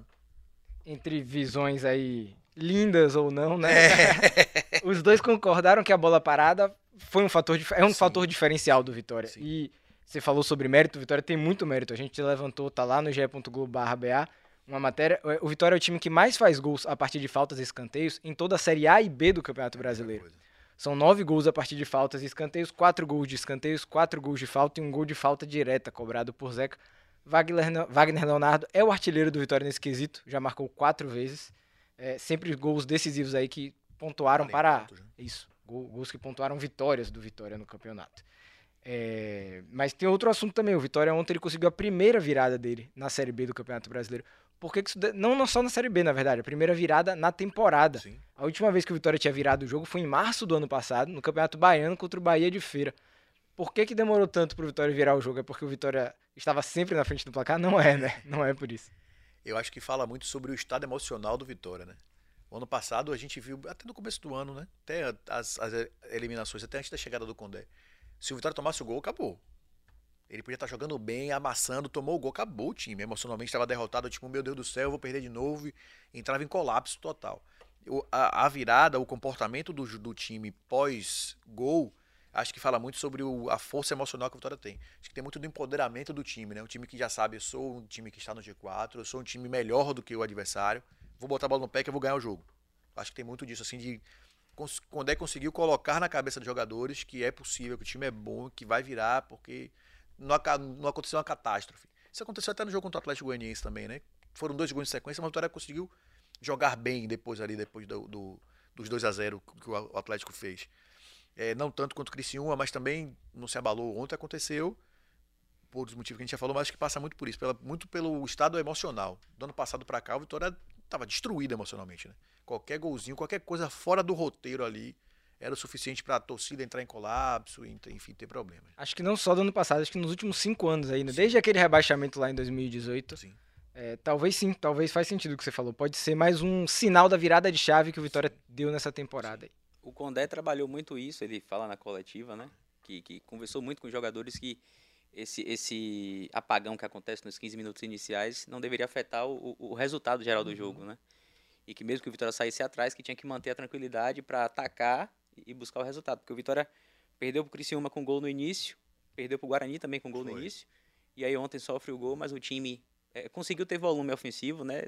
Entre 0.84 1.22
visões 1.22 1.84
aí 1.84 2.34
lindas 2.56 3.16
ou 3.16 3.30
não, 3.30 3.56
né? 3.56 3.72
É. 3.72 4.80
Os 4.84 5.02
dois 5.02 5.20
concordaram 5.20 5.82
que 5.82 5.92
a 5.92 5.96
bola 5.96 6.20
parada 6.20 6.74
foi 6.98 7.24
um 7.24 7.28
fator 7.28 7.58
é 7.72 7.84
um 7.84 7.88
Sim. 7.88 7.94
fator 7.94 8.26
diferencial 8.26 8.82
do 8.82 8.92
Vitória. 8.92 9.28
Sim. 9.28 9.40
E 9.42 9.72
você 10.04 10.20
falou 10.20 10.42
sobre 10.42 10.68
mérito, 10.68 10.98
o 10.98 11.00
Vitória 11.00 11.22
tem 11.22 11.36
muito 11.36 11.64
mérito. 11.66 11.92
A 11.92 11.96
gente 11.96 12.20
levantou, 12.20 12.70
tá 12.70 12.84
lá 12.84 13.00
no 13.00 13.10
ge.globo.ba, 13.12 14.28
uma 14.66 14.80
matéria. 14.80 15.20
O 15.40 15.48
Vitória 15.48 15.74
é 15.74 15.78
o 15.78 15.80
time 15.80 15.98
que 15.98 16.10
mais 16.10 16.36
faz 16.36 16.58
gols 16.58 16.86
a 16.86 16.96
partir 16.96 17.20
de 17.20 17.28
faltas 17.28 17.58
e 17.58 17.62
escanteios 17.62 18.20
em 18.22 18.34
toda 18.34 18.56
a 18.56 18.58
Série 18.58 18.86
A 18.86 19.00
e 19.00 19.08
B 19.08 19.32
do 19.32 19.42
Campeonato 19.42 19.78
Brasileiro. 19.78 20.26
São 20.76 20.96
nove 20.96 21.22
gols 21.22 21.46
a 21.46 21.52
partir 21.52 21.76
de 21.76 21.84
faltas 21.84 22.22
e 22.22 22.26
escanteios, 22.26 22.70
quatro 22.70 23.06
gols 23.06 23.28
de 23.28 23.34
escanteios, 23.34 23.84
quatro 23.84 24.20
gols 24.20 24.40
de 24.40 24.46
falta 24.46 24.80
e 24.80 24.84
um 24.84 24.90
gol 24.90 25.04
de 25.04 25.14
falta 25.14 25.46
direta 25.46 25.90
cobrado 25.90 26.32
por 26.32 26.52
Zeca. 26.52 26.78
Wagner, 27.24 27.86
Wagner 27.88 28.24
Leonardo 28.24 28.66
é 28.72 28.82
o 28.82 28.90
artilheiro 28.90 29.30
do 29.30 29.38
Vitória 29.38 29.64
nesse 29.64 29.80
quesito, 29.80 30.22
já 30.26 30.40
marcou 30.40 30.68
quatro 30.68 31.08
vezes. 31.08 31.52
É, 31.96 32.16
sempre 32.18 32.54
gols 32.54 32.86
decisivos 32.86 33.34
aí 33.34 33.46
que 33.46 33.74
pontuaram 33.98 34.46
para. 34.46 34.86
Isso, 35.18 35.48
gols 35.66 36.10
que 36.10 36.18
pontuaram 36.18 36.58
vitórias 36.58 37.10
do 37.10 37.20
Vitória 37.20 37.58
no 37.58 37.66
campeonato. 37.66 38.24
É, 38.82 39.62
mas 39.70 39.92
tem 39.92 40.08
outro 40.08 40.30
assunto 40.30 40.54
também. 40.54 40.74
O 40.74 40.80
Vitória 40.80 41.12
ontem 41.12 41.34
ele 41.34 41.40
conseguiu 41.40 41.68
a 41.68 41.72
primeira 41.72 42.18
virada 42.18 42.56
dele 42.56 42.90
na 42.96 43.10
Série 43.10 43.30
B 43.30 43.46
do 43.46 43.54
Campeonato 43.54 43.90
Brasileiro. 43.90 44.24
Porque 44.58 44.82
isso, 44.86 44.98
não, 45.14 45.34
não 45.34 45.46
só 45.46 45.62
na 45.62 45.70
Série 45.70 45.88
B, 45.88 46.02
na 46.02 46.12
verdade, 46.12 46.40
a 46.40 46.44
primeira 46.44 46.74
virada 46.74 47.16
na 47.16 47.32
temporada. 47.32 47.98
Sim. 47.98 48.18
A 48.36 48.44
última 48.44 48.70
vez 48.70 48.84
que 48.84 48.92
o 48.92 48.94
Vitória 48.94 49.18
tinha 49.18 49.32
virado 49.32 49.62
o 49.62 49.66
jogo 49.66 49.84
foi 49.86 50.02
em 50.02 50.06
março 50.06 50.46
do 50.46 50.54
ano 50.54 50.68
passado, 50.68 51.10
no 51.10 51.22
Campeonato 51.22 51.56
Baiano 51.56 51.96
contra 51.96 52.20
o 52.20 52.22
Bahia 52.22 52.50
de 52.50 52.60
Feira. 52.60 52.94
Por 53.60 53.74
que, 53.74 53.84
que 53.84 53.94
demorou 53.94 54.26
tanto 54.26 54.56
para 54.56 54.64
o 54.64 54.68
Vitória 54.68 54.94
virar 54.94 55.14
o 55.14 55.20
jogo? 55.20 55.40
É 55.40 55.42
porque 55.42 55.62
o 55.62 55.68
Vitória 55.68 56.14
estava 56.34 56.62
sempre 56.62 56.94
na 56.94 57.04
frente 57.04 57.26
do 57.26 57.30
placar? 57.30 57.58
Não 57.58 57.78
é, 57.78 57.94
né? 57.94 58.22
Não 58.24 58.42
é 58.42 58.54
por 58.54 58.72
isso. 58.72 58.90
Eu 59.44 59.58
acho 59.58 59.70
que 59.70 59.82
fala 59.82 60.06
muito 60.06 60.24
sobre 60.24 60.50
o 60.50 60.54
estado 60.54 60.84
emocional 60.84 61.36
do 61.36 61.44
Vitória, 61.44 61.84
né? 61.84 61.94
O 62.50 62.56
ano 62.56 62.66
passado 62.66 63.12
a 63.12 63.18
gente 63.18 63.38
viu, 63.38 63.60
até 63.68 63.86
no 63.86 63.92
começo 63.92 64.18
do 64.22 64.34
ano, 64.34 64.54
né? 64.54 64.66
Até 64.82 65.14
as, 65.28 65.58
as 65.58 65.74
eliminações, 66.04 66.64
até 66.64 66.78
antes 66.78 66.90
da 66.90 66.96
chegada 66.96 67.26
do 67.26 67.34
Condé. 67.34 67.66
Se 68.18 68.32
o 68.32 68.36
Vitória 68.36 68.54
tomasse 68.54 68.80
o 68.80 68.86
gol, 68.86 68.98
acabou. 68.98 69.38
Ele 70.30 70.42
podia 70.42 70.56
estar 70.56 70.66
jogando 70.66 70.98
bem, 70.98 71.30
amassando, 71.30 71.86
tomou 71.86 72.16
o 72.16 72.18
gol, 72.18 72.30
acabou 72.30 72.70
o 72.70 72.74
time. 72.74 73.02
Emocionalmente 73.02 73.50
estava 73.50 73.66
derrotado, 73.66 74.08
tipo, 74.08 74.26
meu 74.26 74.42
Deus 74.42 74.56
do 74.56 74.64
céu, 74.64 74.84
eu 74.84 74.90
vou 74.90 74.98
perder 74.98 75.20
de 75.20 75.28
novo. 75.28 75.68
E 75.68 75.74
entrava 76.14 76.42
em 76.42 76.48
colapso 76.48 76.98
total. 76.98 77.44
O, 77.86 78.06
a, 78.10 78.46
a, 78.46 78.48
virada, 78.48 78.98
o 78.98 79.04
comportamento 79.04 79.70
do, 79.70 79.84
do 79.98 80.14
time 80.14 80.50
pós-gol, 80.66 81.92
acho 82.32 82.52
que 82.54 82.60
fala 82.60 82.78
muito 82.78 82.98
sobre 82.98 83.22
o, 83.22 83.50
a 83.50 83.58
força 83.58 83.94
emocional 83.94 84.30
que 84.30 84.36
o 84.36 84.38
Vitória 84.38 84.56
tem. 84.56 84.78
Acho 85.00 85.08
que 85.08 85.14
tem 85.14 85.22
muito 85.22 85.38
do 85.38 85.46
empoderamento 85.46 86.12
do 86.12 86.22
time, 86.22 86.54
né? 86.54 86.62
Um 86.62 86.66
time 86.66 86.86
que 86.86 86.96
já 86.96 87.08
sabe, 87.08 87.36
eu 87.36 87.40
sou 87.40 87.78
um 87.78 87.86
time 87.86 88.10
que 88.10 88.18
está 88.18 88.34
no 88.34 88.40
G4, 88.40 88.96
eu 88.96 89.04
sou 89.04 89.20
um 89.20 89.24
time 89.24 89.48
melhor 89.48 89.92
do 89.92 90.02
que 90.02 90.14
o 90.14 90.22
adversário, 90.22 90.82
vou 91.18 91.28
botar 91.28 91.46
a 91.46 91.48
bola 91.48 91.62
no 91.62 91.68
pé 91.68 91.82
que 91.82 91.90
eu 91.90 91.92
vou 91.92 92.00
ganhar 92.00 92.14
o 92.14 92.20
jogo. 92.20 92.44
Acho 92.96 93.10
que 93.10 93.16
tem 93.16 93.24
muito 93.24 93.46
disso, 93.46 93.62
assim, 93.62 93.78
de 93.78 94.00
quando 94.90 95.08
é 95.08 95.16
conseguiu 95.16 95.50
colocar 95.50 96.00
na 96.00 96.08
cabeça 96.08 96.38
dos 96.38 96.46
jogadores 96.46 97.02
que 97.02 97.24
é 97.24 97.30
possível, 97.30 97.78
que 97.78 97.82
o 97.82 97.86
time 97.86 98.06
é 98.06 98.10
bom, 98.10 98.50
que 98.50 98.66
vai 98.66 98.82
virar, 98.82 99.22
porque 99.22 99.70
não, 100.18 100.36
não 100.78 100.88
aconteceu 100.88 101.18
uma 101.18 101.24
catástrofe. 101.24 101.88
Isso 102.12 102.22
aconteceu 102.22 102.52
até 102.52 102.64
no 102.64 102.70
jogo 102.70 102.82
contra 102.82 102.98
o 102.98 103.00
Atlético 103.00 103.26
Goianiense 103.26 103.62
também, 103.62 103.88
né? 103.88 104.02
Foram 104.34 104.54
dois 104.54 104.70
gols 104.70 104.88
em 104.88 104.90
sequência, 104.90 105.20
mas 105.20 105.28
o 105.28 105.30
Vitória 105.30 105.48
conseguiu 105.48 105.90
jogar 106.40 106.76
bem 106.76 107.06
depois 107.06 107.40
ali, 107.40 107.56
depois 107.56 107.86
do, 107.86 108.06
do, 108.08 108.40
dos 108.74 108.88
2 108.88 109.04
a 109.04 109.12
0 109.12 109.42
que 109.60 109.70
o 109.70 109.96
Atlético 109.96 110.32
fez. 110.32 110.68
É, 111.36 111.54
não 111.54 111.70
tanto 111.70 111.94
quanto 111.94 112.08
o 112.08 112.12
Criciúma, 112.12 112.56
mas 112.56 112.70
também 112.70 113.16
não 113.32 113.48
se 113.48 113.56
abalou. 113.56 113.98
Ontem 113.98 114.14
aconteceu, 114.14 114.76
por 115.70 115.86
os 115.86 115.94
motivos 115.94 116.18
que 116.18 116.22
a 116.22 116.26
gente 116.26 116.32
já 116.32 116.38
falou, 116.38 116.54
mas 116.54 116.62
acho 116.62 116.72
que 116.72 116.78
passa 116.78 117.00
muito 117.00 117.16
por 117.16 117.28
isso, 117.28 117.38
pela, 117.38 117.56
muito 117.62 117.88
pelo 117.88 118.24
estado 118.24 118.58
emocional. 118.58 119.18
Do 119.38 119.44
ano 119.44 119.54
passado 119.54 119.84
para 119.86 120.00
cá, 120.00 120.16
o 120.16 120.20
Vitória 120.20 120.54
tava 120.88 121.06
destruída 121.06 121.54
emocionalmente, 121.54 122.08
né? 122.08 122.14
Qualquer 122.44 122.78
golzinho, 122.78 123.16
qualquer 123.16 123.40
coisa 123.40 123.70
fora 123.70 124.02
do 124.02 124.12
roteiro 124.12 124.64
ali 124.64 124.96
era 125.38 125.54
o 125.54 125.56
suficiente 125.56 126.02
para 126.02 126.16
a 126.16 126.20
torcida 126.20 126.62
entrar 126.62 126.82
em 126.82 126.86
colapso, 126.86 127.64
enfim, 127.64 128.12
ter 128.12 128.26
problemas. 128.26 128.70
Acho 128.76 128.94
que 128.94 129.02
não 129.02 129.16
só 129.16 129.34
do 129.34 129.40
ano 129.40 129.52
passado, 129.52 129.80
acho 129.80 129.90
que 129.90 129.98
nos 129.98 130.10
últimos 130.10 130.36
cinco 130.36 130.68
anos 130.68 130.90
aí, 130.90 131.02
né? 131.02 131.12
desde 131.12 131.38
aquele 131.38 131.58
rebaixamento 131.58 132.20
lá 132.20 132.30
em 132.30 132.34
2018. 132.34 133.16
Sim. 133.16 133.32
É, 133.72 133.96
talvez 133.96 134.36
sim, 134.36 134.52
talvez 134.52 134.92
faz 134.92 135.08
sentido 135.08 135.32
o 135.32 135.36
que 135.36 135.44
você 135.44 135.50
falou. 135.50 135.72
Pode 135.72 135.96
ser 135.96 136.14
mais 136.14 136.42
um 136.42 136.66
sinal 136.66 137.08
da 137.08 137.16
virada 137.16 137.50
de 137.50 137.56
chave 137.56 137.92
que 137.92 138.00
o 138.00 138.02
Vitória 138.02 138.30
deu 138.48 138.70
nessa 138.70 138.92
temporada. 138.92 139.46
aí. 139.46 139.50
O 139.82 139.92
Condé 139.92 140.26
trabalhou 140.26 140.68
muito 140.68 140.98
isso, 140.98 141.24
ele 141.24 141.40
fala 141.40 141.66
na 141.66 141.76
coletiva, 141.76 142.36
né? 142.36 142.50
Que, 142.82 143.00
que 143.02 143.20
conversou 143.20 143.62
muito 143.62 143.80
com 143.80 143.86
os 143.86 143.92
jogadores 143.92 144.38
que 144.38 144.58
esse, 145.12 145.42
esse 145.42 146.28
apagão 146.32 146.76
que 146.76 146.84
acontece 146.84 147.24
nos 147.24 147.38
15 147.38 147.56
minutos 147.56 147.82
iniciais 147.82 148.46
não 148.46 148.60
deveria 148.60 148.84
afetar 148.86 149.26
o, 149.26 149.56
o- 149.58 149.70
o 149.70 149.74
resultado 149.74 150.22
geral 150.22 150.44
do 150.44 150.54
jogo, 150.54 150.84
né? 150.84 150.98
E 151.66 151.74
que 151.74 151.84
mesmo 151.84 152.02
que 152.02 152.08
o 152.08 152.12
Vitória 152.12 152.32
saísse 152.32 152.62
atrás, 152.62 152.94
que 152.94 153.02
tinha 153.02 153.14
que 153.16 153.26
manter 153.26 153.50
a 153.50 153.54
tranquilidade 153.54 154.22
para 154.22 154.44
atacar 154.44 155.12
e- 155.46 155.54
buscar 155.54 155.80
o 155.80 155.82
resultado. 155.82 156.18
Porque 156.20 156.32
o 156.32 156.36
Vitória 156.36 156.68
perdeu 157.18 157.42
pro 157.44 157.50
Criciúma 157.50 157.88
com 157.90 158.04
gol 158.04 158.20
no 158.20 158.28
início, 158.28 158.76
perdeu 159.14 159.38
pro 159.38 159.48
Guarani 159.48 159.78
também 159.78 160.00
com 160.00 160.10
gol 160.10 160.24
no 160.24 160.30
Foi. 160.30 160.40
início, 160.40 160.66
e 161.16 161.24
aí 161.24 161.36
ontem 161.36 161.58
sofre 161.58 161.92
o 161.92 161.98
gol, 161.98 162.16
mas 162.16 162.32
o 162.32 162.40
time 162.40 162.82
eh, 163.14 163.28
conseguiu 163.28 163.66
ter 163.66 163.78
volume 163.78 164.12
ofensivo, 164.12 164.64
né? 164.64 164.82